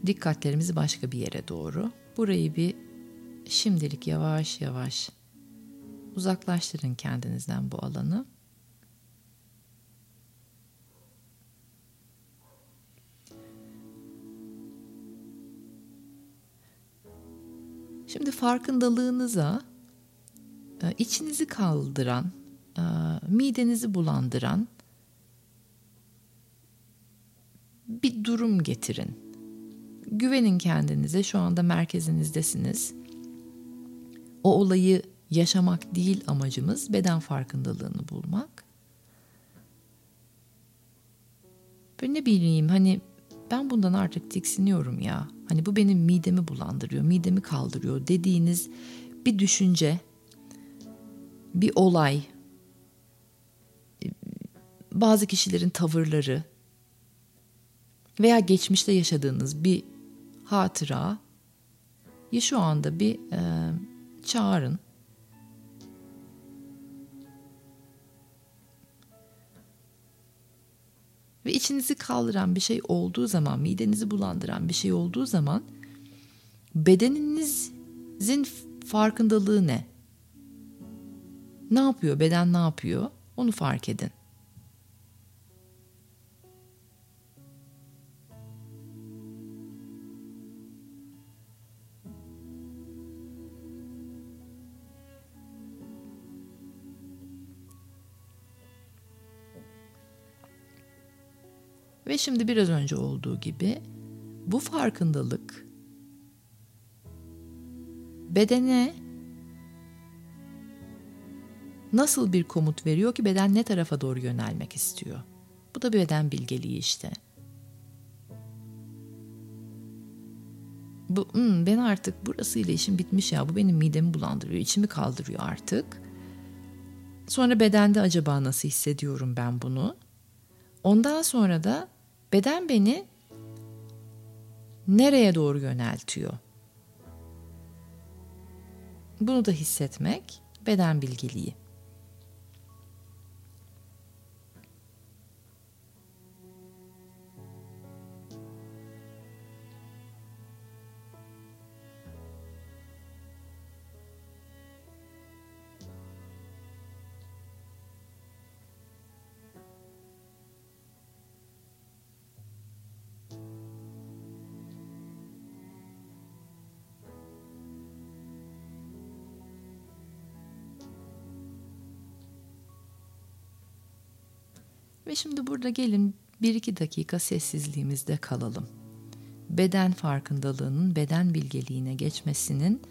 Dikkatlerimizi 0.06 0.76
başka 0.76 1.12
bir 1.12 1.18
yere 1.18 1.48
doğru. 1.48 1.92
Burayı 2.16 2.56
bir 2.56 2.74
şimdilik 3.48 4.06
yavaş 4.06 4.60
yavaş 4.60 5.10
uzaklaştırın 6.16 6.94
kendinizden 6.94 7.72
bu 7.72 7.84
alanı. 7.84 8.26
Şimdi 18.06 18.30
farkındalığınıza 18.30 19.62
e, 20.82 20.94
içinizi 20.98 21.46
kaldıran, 21.46 22.30
e, 22.76 22.82
midenizi 23.28 23.94
bulandıran 23.94 24.68
bir 27.88 28.17
durum 28.28 28.62
getirin. 28.62 29.16
Güvenin 30.06 30.58
kendinize 30.58 31.22
şu 31.22 31.38
anda 31.38 31.62
merkezinizdesiniz. 31.62 32.94
O 34.44 34.54
olayı 34.54 35.02
yaşamak 35.30 35.94
değil 35.94 36.24
amacımız 36.26 36.92
beden 36.92 37.20
farkındalığını 37.20 38.08
bulmak. 38.10 38.64
Böyle 42.02 42.14
ne 42.14 42.26
bileyim 42.26 42.68
hani 42.68 43.00
ben 43.50 43.70
bundan 43.70 43.92
artık 43.92 44.30
tiksiniyorum 44.30 45.00
ya. 45.00 45.28
Hani 45.48 45.66
bu 45.66 45.76
benim 45.76 45.98
midemi 45.98 46.48
bulandırıyor, 46.48 47.02
midemi 47.02 47.40
kaldırıyor 47.40 48.06
dediğiniz 48.06 48.68
bir 49.26 49.38
düşünce, 49.38 50.00
bir 51.54 51.72
olay, 51.74 52.22
bazı 54.92 55.26
kişilerin 55.26 55.70
tavırları 55.70 56.44
veya 58.20 58.38
geçmişte 58.38 58.92
yaşadığınız 58.92 59.64
bir 59.64 59.84
hatıra 60.44 61.18
ya 62.32 62.40
şu 62.40 62.58
anda 62.58 63.00
bir 63.00 63.14
e, 63.32 63.72
çağırın. 64.24 64.78
Ve 71.46 71.52
içinizi 71.52 71.94
kaldıran 71.94 72.54
bir 72.54 72.60
şey 72.60 72.80
olduğu 72.88 73.26
zaman, 73.26 73.60
midenizi 73.60 74.10
bulandıran 74.10 74.68
bir 74.68 74.74
şey 74.74 74.92
olduğu 74.92 75.26
zaman 75.26 75.62
bedeninizin 76.74 78.46
farkındalığı 78.86 79.66
ne? 79.66 79.86
Ne 81.70 81.80
yapıyor? 81.80 82.20
Beden 82.20 82.52
ne 82.52 82.56
yapıyor? 82.56 83.10
Onu 83.36 83.52
fark 83.52 83.88
edin. 83.88 84.10
Ve 102.08 102.18
şimdi 102.18 102.48
biraz 102.48 102.68
önce 102.68 102.96
olduğu 102.96 103.40
gibi 103.40 103.82
bu 104.46 104.58
farkındalık 104.58 105.66
bedene 108.30 108.94
nasıl 111.92 112.32
bir 112.32 112.44
komut 112.44 112.86
veriyor 112.86 113.14
ki 113.14 113.24
beden 113.24 113.54
ne 113.54 113.62
tarafa 113.62 114.00
doğru 114.00 114.18
yönelmek 114.18 114.76
istiyor? 114.76 115.18
Bu 115.76 115.82
da 115.82 115.92
bir 115.92 115.98
beden 115.98 116.30
bilgeliği 116.30 116.78
işte. 116.78 117.10
Bu, 121.08 121.28
hmm, 121.32 121.66
ben 121.66 121.78
artık 121.78 122.26
burasıyla 122.26 122.74
işim 122.74 122.98
bitmiş 122.98 123.32
ya 123.32 123.48
bu 123.48 123.56
benim 123.56 123.76
midemi 123.76 124.14
bulandırıyor, 124.14 124.60
içimi 124.60 124.86
kaldırıyor 124.86 125.40
artık. 125.42 126.02
Sonra 127.26 127.60
bedende 127.60 128.00
acaba 128.00 128.44
nasıl 128.44 128.68
hissediyorum 128.68 129.36
ben 129.36 129.62
bunu? 129.62 129.96
Ondan 130.82 131.22
sonra 131.22 131.64
da 131.64 131.88
Beden 132.32 132.68
beni 132.68 133.04
nereye 134.88 135.34
doğru 135.34 135.58
yöneltiyor? 135.58 136.32
Bunu 139.20 139.44
da 139.44 139.50
hissetmek 139.50 140.42
beden 140.66 141.02
bilgiliği. 141.02 141.54
Şimdi 175.18 175.46
burada 175.46 175.68
gelin 175.68 176.16
bir 176.42 176.54
iki 176.54 176.76
dakika 176.76 177.18
sessizliğimizde 177.18 178.16
kalalım. 178.16 178.68
Beden 179.50 179.92
farkındalığının 179.92 180.96
beden 180.96 181.34
bilgeliğine 181.34 181.94
geçmesinin 181.94 182.82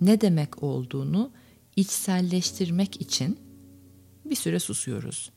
ne 0.00 0.20
demek 0.20 0.62
olduğunu 0.62 1.30
içselleştirmek 1.76 3.00
için 3.00 3.38
bir 4.24 4.34
süre 4.34 4.58
susuyoruz. 4.58 5.30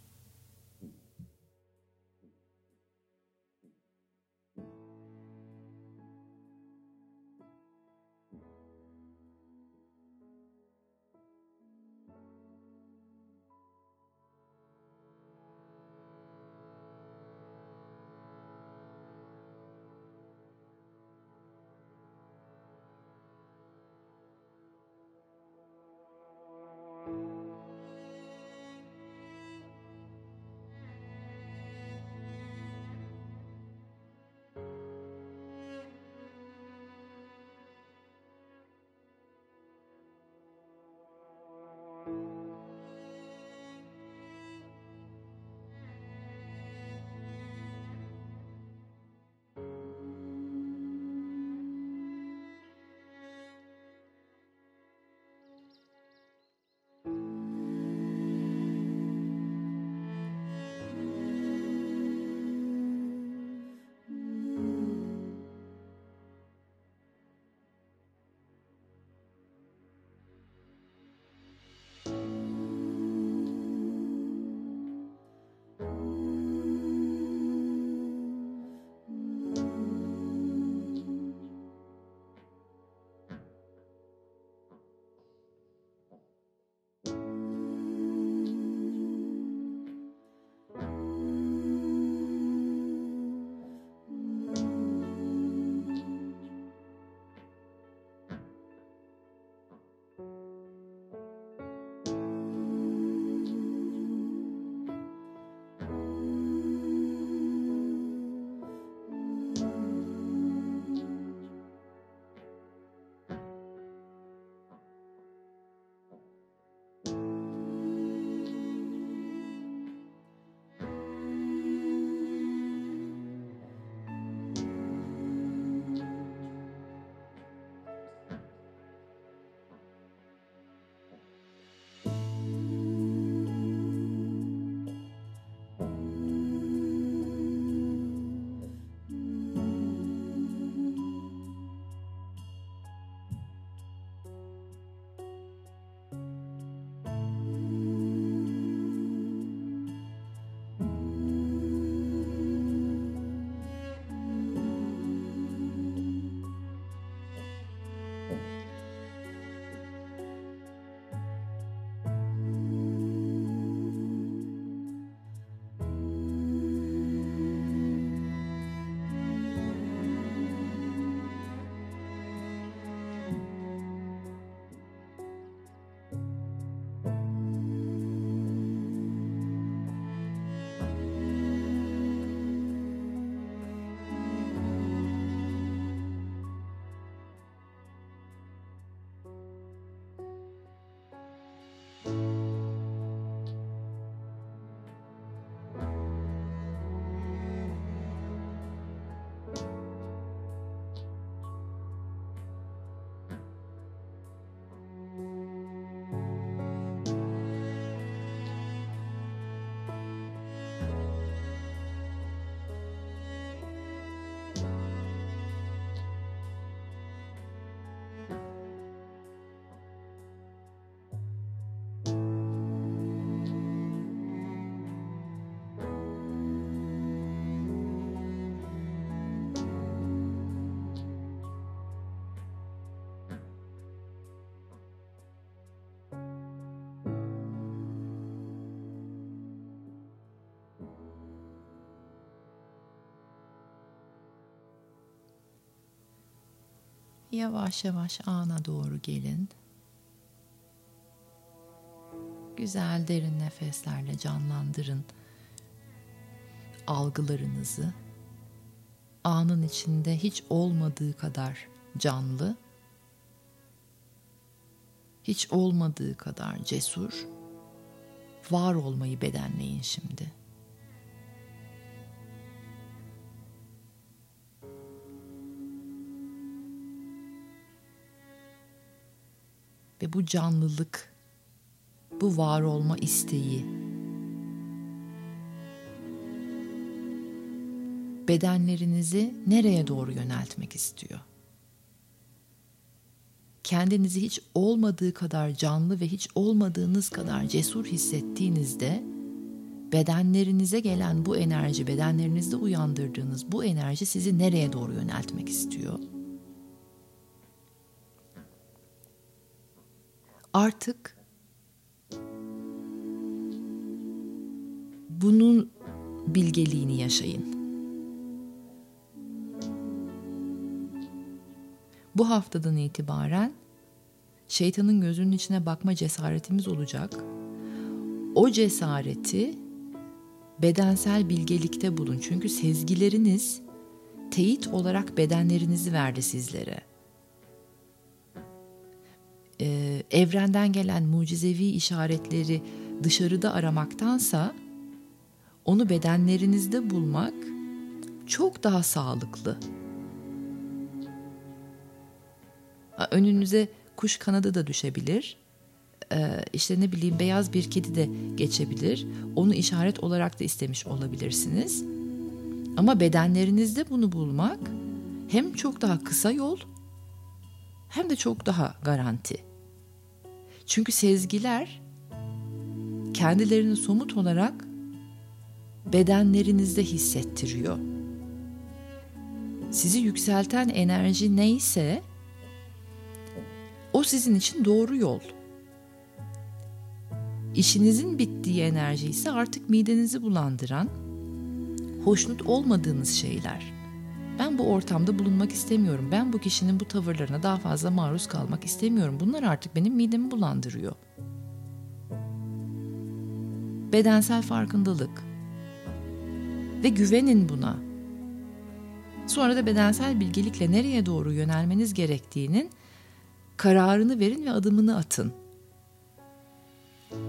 Yavaş 247.36 247.86
yavaş 247.86 248.20
ana 248.26 248.66
doğru 248.66 249.02
gelin. 249.04 249.50
Güzel 252.58 253.08
derin 253.08 253.40
nefeslerle 253.40 254.18
canlandırın 254.18 255.06
algılarınızı. 256.88 257.94
Anın 259.24 259.64
içinde 259.64 260.18
hiç 260.18 260.44
olmadığı 260.50 261.18
kadar 261.18 261.68
canlı, 261.98 262.56
hiç 265.24 265.52
olmadığı 265.52 266.18
kadar 266.18 266.64
cesur, 266.64 267.28
var 268.52 268.76
olmayı 268.76 269.22
bedenleyin 269.22 269.82
şimdi. 269.82 270.32
Ve 280.06 280.14
bu 280.14 280.26
canlılık, 280.26 281.14
bu 282.22 282.38
var 282.38 282.62
olma 282.62 282.98
isteği 282.98 283.66
bedenlerinizi 288.28 289.34
nereye 289.48 289.88
doğru 289.88 290.12
yöneltmek 290.12 290.76
istiyor? 290.76 291.20
Kendinizi 293.64 294.22
hiç 294.22 294.40
olmadığı 294.56 295.14
kadar 295.14 295.52
canlı 295.54 296.00
ve 296.00 296.08
hiç 296.08 296.28
olmadığınız 296.36 297.10
kadar 297.10 297.48
cesur 297.48 297.86
hissettiğinizde 297.86 299.04
bedenlerinize 299.92 300.80
gelen 300.80 301.26
bu 301.26 301.38
enerji, 301.38 301.88
bedenlerinizde 301.88 302.56
uyandırdığınız 302.56 303.52
bu 303.52 303.66
enerji 303.66 304.06
sizi 304.06 304.38
nereye 304.38 304.74
doğru 304.74 304.94
yöneltmek 304.94 305.50
istiyor? 305.50 306.00
Artık 310.56 311.18
bunun 315.10 315.72
bilgeliğini 316.28 317.02
yaşayın. 317.02 317.46
Bu 322.16 322.30
haftadan 322.30 322.78
itibaren 322.78 323.54
şeytanın 324.48 325.02
gözünün 325.02 325.32
içine 325.32 325.66
bakma 325.66 325.96
cesaretimiz 325.96 326.68
olacak. 326.68 327.24
O 328.36 328.50
cesareti 328.50 329.56
bedensel 330.62 331.30
bilgelikte 331.30 331.98
bulun. 331.98 332.20
Çünkü 332.20 332.50
sezgileriniz 332.50 333.62
teyit 334.32 334.68
olarak 334.68 335.18
bedenlerinizi 335.18 335.94
verdi 335.94 336.22
sizlere. 336.22 336.95
Ee, 339.62 340.04
evrenden 340.12 340.72
gelen 340.72 341.04
mucizevi 341.04 341.66
işaretleri 341.66 342.62
dışarıda 343.04 343.54
aramaktansa 343.54 344.56
onu 345.66 345.90
bedenlerinizde 345.90 346.90
bulmak 346.90 347.34
çok 348.28 348.64
daha 348.64 348.84
sağlıklı. 348.84 349.58
Önünüze 353.12 353.68
kuş 353.96 354.18
kanadı 354.18 354.54
da 354.54 354.68
düşebilir. 354.68 355.38
Ee, 356.12 356.46
işte 356.54 356.80
ne 356.80 356.92
bileyim 356.92 357.20
beyaz 357.20 357.54
bir 357.54 357.72
kedi 357.72 357.96
de 357.96 358.10
geçebilir. 358.36 359.08
Onu 359.36 359.54
işaret 359.54 360.00
olarak 360.00 360.40
da 360.40 360.44
istemiş 360.44 360.88
olabilirsiniz. 360.88 361.84
Ama 362.78 363.00
bedenlerinizde 363.00 363.90
bunu 363.90 364.12
bulmak 364.12 364.60
hem 365.28 365.54
çok 365.54 365.82
daha 365.82 366.04
kısa 366.04 366.32
yol 366.32 366.58
hem 367.96 368.10
de 368.10 368.16
çok 368.16 368.46
daha 368.46 368.76
garanti. 368.84 369.38
Çünkü 370.66 370.92
sezgiler 370.92 371.82
kendilerini 373.14 373.76
somut 373.76 374.18
olarak 374.18 374.66
bedenlerinizde 375.94 376.84
hissettiriyor. 376.84 377.78
Sizi 379.72 380.00
yükselten 380.00 380.70
enerji 380.70 381.36
neyse 381.36 382.02
o 383.94 384.04
sizin 384.04 384.36
için 384.36 384.66
doğru 384.66 384.96
yol. 384.96 385.20
İşinizin 387.56 388.20
bittiği 388.20 388.62
enerji 388.62 389.08
ise 389.10 389.32
artık 389.32 389.70
midenizi 389.70 390.22
bulandıran, 390.22 390.90
hoşnut 392.06 392.42
olmadığınız 392.42 393.10
şeyler. 393.14 393.75
Ben 394.40 394.58
bu 394.58 394.72
ortamda 394.72 395.20
bulunmak 395.20 395.52
istemiyorum. 395.52 396.10
Ben 396.12 396.34
bu 396.34 396.40
kişinin 396.40 396.80
bu 396.80 396.86
tavırlarına 396.86 397.44
daha 397.44 397.58
fazla 397.58 397.92
maruz 397.92 398.28
kalmak 398.28 398.66
istemiyorum. 398.66 399.18
Bunlar 399.20 399.44
artık 399.44 399.76
benim 399.76 399.96
midemi 399.96 400.32
bulandırıyor. 400.32 400.96
Bedensel 403.94 404.42
farkındalık. 404.42 405.24
Ve 406.84 406.90
güvenin 406.90 407.50
buna. 407.50 407.78
Sonra 409.28 409.56
da 409.56 409.66
bedensel 409.66 410.20
bilgelikle 410.20 410.72
nereye 410.72 411.06
doğru 411.06 411.34
yönelmeniz 411.34 411.94
gerektiğinin 411.94 412.70
Kararını 413.58 414.20
verin 414.20 414.46
ve 414.46 414.52
adımını 414.52 414.98
atın. 414.98 415.34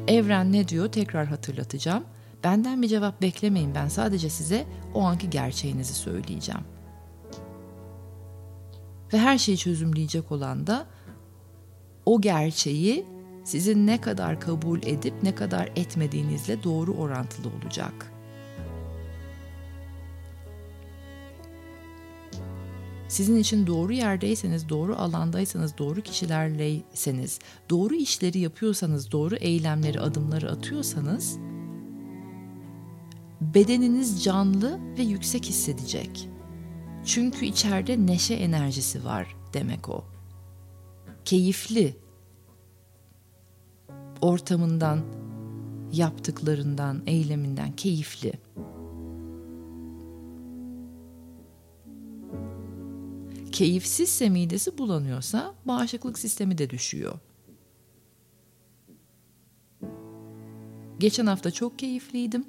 Evren 0.08 0.52
ne 0.52 0.68
diyor 0.68 0.92
tekrar 0.92 1.26
hatırlatacağım. 1.26 2.04
Benden 2.44 2.82
bir 2.82 2.88
cevap 2.88 3.22
beklemeyin 3.22 3.74
ben 3.74 3.88
sadece 3.88 4.30
size 4.30 4.66
o 4.94 5.00
anki 5.00 5.30
gerçeğinizi 5.30 5.94
söyleyeceğim. 5.94 6.75
Ve 9.16 9.20
her 9.20 9.38
şeyi 9.38 9.58
çözümleyecek 9.58 10.32
olan 10.32 10.66
da 10.66 10.86
o 12.06 12.20
gerçeği 12.20 13.06
sizin 13.44 13.86
ne 13.86 14.00
kadar 14.00 14.40
kabul 14.40 14.82
edip 14.82 15.14
ne 15.22 15.34
kadar 15.34 15.72
etmediğinizle 15.76 16.62
doğru 16.62 16.92
orantılı 16.92 17.48
olacak.'' 17.48 18.12
sizin 23.08 23.36
için 23.36 23.66
doğru 23.66 23.92
yerdeyseniz, 23.92 24.68
doğru 24.68 24.96
alandaysanız, 24.96 25.78
doğru 25.78 26.00
kişilerleyseniz, 26.00 27.38
doğru 27.70 27.94
işleri 27.94 28.38
yapıyorsanız, 28.38 29.12
doğru 29.12 29.36
eylemleri, 29.36 30.00
adımları 30.00 30.50
atıyorsanız 30.50 31.38
bedeniniz 33.40 34.24
canlı 34.24 34.80
ve 34.98 35.02
yüksek 35.02 35.44
hissedecek. 35.44 36.35
Çünkü 37.06 37.46
içeride 37.46 38.06
neşe 38.06 38.34
enerjisi 38.34 39.04
var 39.04 39.36
demek 39.52 39.88
o. 39.88 40.04
Keyifli 41.24 41.96
ortamından, 44.20 45.04
yaptıklarından, 45.92 47.02
eyleminden 47.06 47.76
keyifli. 47.76 48.32
keyifsizse 53.56 54.28
midesi 54.28 54.78
bulanıyorsa 54.78 55.54
bağışıklık 55.64 56.18
sistemi 56.18 56.58
de 56.58 56.70
düşüyor. 56.70 57.18
Geçen 60.98 61.26
hafta 61.26 61.50
çok 61.50 61.78
keyifliydim. 61.78 62.44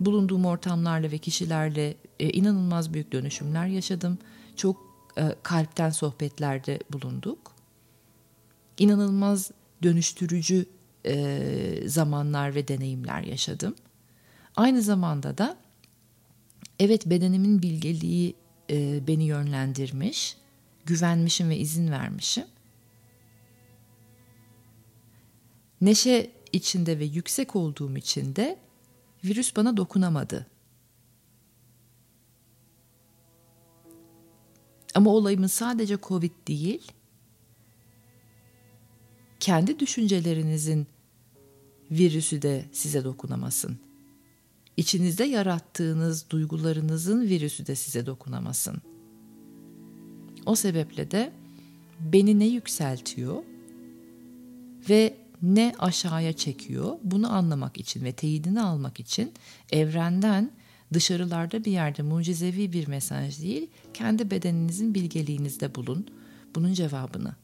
Bulunduğum 0.00 0.44
ortamlarla 0.44 1.10
ve 1.10 1.18
kişilerle 1.18 1.96
e, 2.20 2.30
inanılmaz 2.30 2.94
büyük 2.94 3.12
dönüşümler 3.12 3.66
yaşadım. 3.66 4.18
Çok 4.56 4.76
e, 5.18 5.34
kalpten 5.42 5.90
sohbetlerde 5.90 6.78
bulunduk. 6.92 7.52
İnanılmaz 8.78 9.50
dönüştürücü 9.82 10.66
e, 11.06 11.82
zamanlar 11.86 12.54
ve 12.54 12.68
deneyimler 12.68 13.22
yaşadım. 13.22 13.74
Aynı 14.56 14.82
zamanda 14.82 15.38
da 15.38 15.56
evet 16.78 17.06
bedenimin 17.06 17.62
bilgeliği 17.62 18.34
e, 18.70 19.06
beni 19.06 19.24
yönlendirmiş, 19.24 20.36
güvenmişim 20.86 21.48
ve 21.50 21.56
izin 21.56 21.90
vermişim. 21.90 22.44
Neşe 25.80 26.30
içinde 26.52 26.98
ve 26.98 27.04
yüksek 27.04 27.56
olduğum 27.56 27.96
için 27.96 28.36
de 28.36 28.58
virüs 29.24 29.56
bana 29.56 29.76
dokunamadı. 29.76 30.46
Ama 34.96 35.10
olayımın 35.10 35.46
sadece 35.46 35.98
Covid 36.02 36.30
değil, 36.48 36.92
kendi 39.40 39.78
düşüncelerinizin 39.78 40.86
virüsü 41.90 42.42
de 42.42 42.64
size 42.72 43.04
dokunamasın. 43.04 43.78
İçinizde 44.76 45.24
yarattığınız 45.24 46.30
duygularınızın 46.30 47.22
virüsü 47.22 47.66
de 47.66 47.74
size 47.74 48.06
dokunamasın. 48.06 48.82
O 50.46 50.54
sebeple 50.54 51.10
de 51.10 51.32
beni 52.00 52.38
ne 52.38 52.46
yükseltiyor 52.46 53.42
ve 54.88 55.16
ne 55.42 55.74
aşağıya 55.78 56.32
çekiyor 56.32 56.98
bunu 57.02 57.32
anlamak 57.32 57.78
için 57.78 58.04
ve 58.04 58.12
teyidini 58.12 58.62
almak 58.62 59.00
için 59.00 59.32
evrenden 59.72 60.50
Dışarılarda 60.92 61.64
bir 61.64 61.72
yerde 61.72 62.02
mucizevi 62.02 62.72
bir 62.72 62.88
mesaj 62.88 63.42
değil, 63.42 63.70
kendi 63.94 64.30
bedeninizin 64.30 64.94
bilgeliğinizde 64.94 65.74
bulun. 65.74 66.06
Bunun 66.54 66.72
cevabını. 66.72 67.34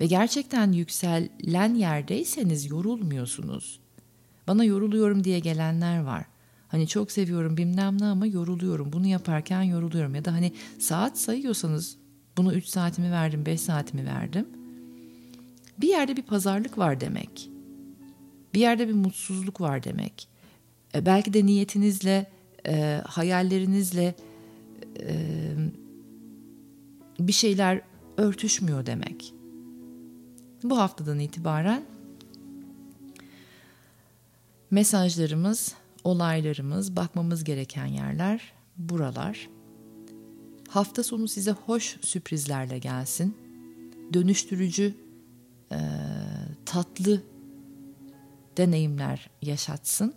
Ve 0.00 0.06
gerçekten 0.06 0.72
yükselen 0.72 1.74
yerdeyseniz 1.74 2.70
yorulmuyorsunuz. 2.70 3.80
Bana 4.46 4.64
yoruluyorum 4.64 5.24
diye 5.24 5.38
gelenler 5.38 6.00
var. 6.00 6.24
Hani 6.68 6.88
çok 6.88 7.12
seviyorum 7.12 7.56
bilmem 7.56 8.00
ne 8.00 8.04
ama 8.04 8.26
yoruluyorum. 8.26 8.92
Bunu 8.92 9.06
yaparken 9.06 9.62
yoruluyorum. 9.62 10.14
Ya 10.14 10.24
da 10.24 10.32
hani 10.32 10.52
saat 10.78 11.18
sayıyorsanız 11.18 11.96
bunu 12.36 12.54
3 12.54 12.66
saatimi 12.66 13.12
verdim, 13.12 13.46
5 13.46 13.60
saatimi 13.60 14.06
verdim. 14.06 14.46
Bir 15.80 15.88
yerde 15.88 16.16
bir 16.16 16.22
pazarlık 16.22 16.78
var 16.78 17.00
demek. 17.00 17.50
Bir 18.54 18.60
yerde 18.60 18.88
bir 18.88 18.94
mutsuzluk 18.94 19.60
var 19.60 19.84
demek. 19.84 20.28
E, 20.94 21.06
belki 21.06 21.32
de 21.32 21.46
niyetinizle, 21.46 22.30
e, 22.66 23.02
hayallerinizle 23.06 24.14
e, 25.00 25.14
bir 27.18 27.32
şeyler 27.32 27.80
örtüşmüyor 28.16 28.86
demek. 28.86 29.34
Bu 30.62 30.78
haftadan 30.78 31.18
itibaren 31.18 31.82
mesajlarımız, 34.70 35.74
olaylarımız, 36.04 36.96
bakmamız 36.96 37.44
gereken 37.44 37.86
yerler 37.86 38.52
buralar. 38.76 39.48
Hafta 40.68 41.02
sonu 41.02 41.28
size 41.28 41.50
hoş 41.50 41.96
sürprizlerle 42.00 42.78
gelsin. 42.78 43.36
Dönüştürücü, 44.12 44.94
e, 45.72 45.78
tatlı 46.66 47.22
deneyimler 48.56 49.30
yaşatsın. 49.42 50.14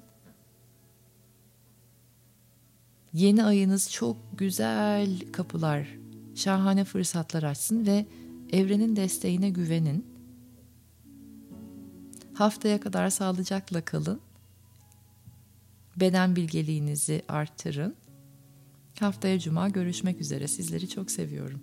Yeni 3.14 3.44
ayınız 3.44 3.92
çok 3.92 4.18
güzel 4.38 5.20
kapılar, 5.32 5.88
şahane 6.36 6.84
fırsatlar 6.84 7.44
açsın 7.44 7.86
ve 7.86 8.06
evrenin 8.52 8.96
desteğine 8.96 9.50
güvenin. 9.50 10.06
Haftaya 12.34 12.80
kadar 12.80 13.10
sağlıcakla 13.10 13.86
kalın. 13.86 14.22
Beden 15.96 16.36
bilgeliğinizi 16.36 17.22
artırın. 17.28 17.96
Haftaya 19.00 19.40
cuma 19.40 19.70
görüşmek 19.70 20.22
üzere. 20.22 20.48
Sizleri 20.48 20.90
çok 20.90 21.12
seviyorum. 21.12 21.62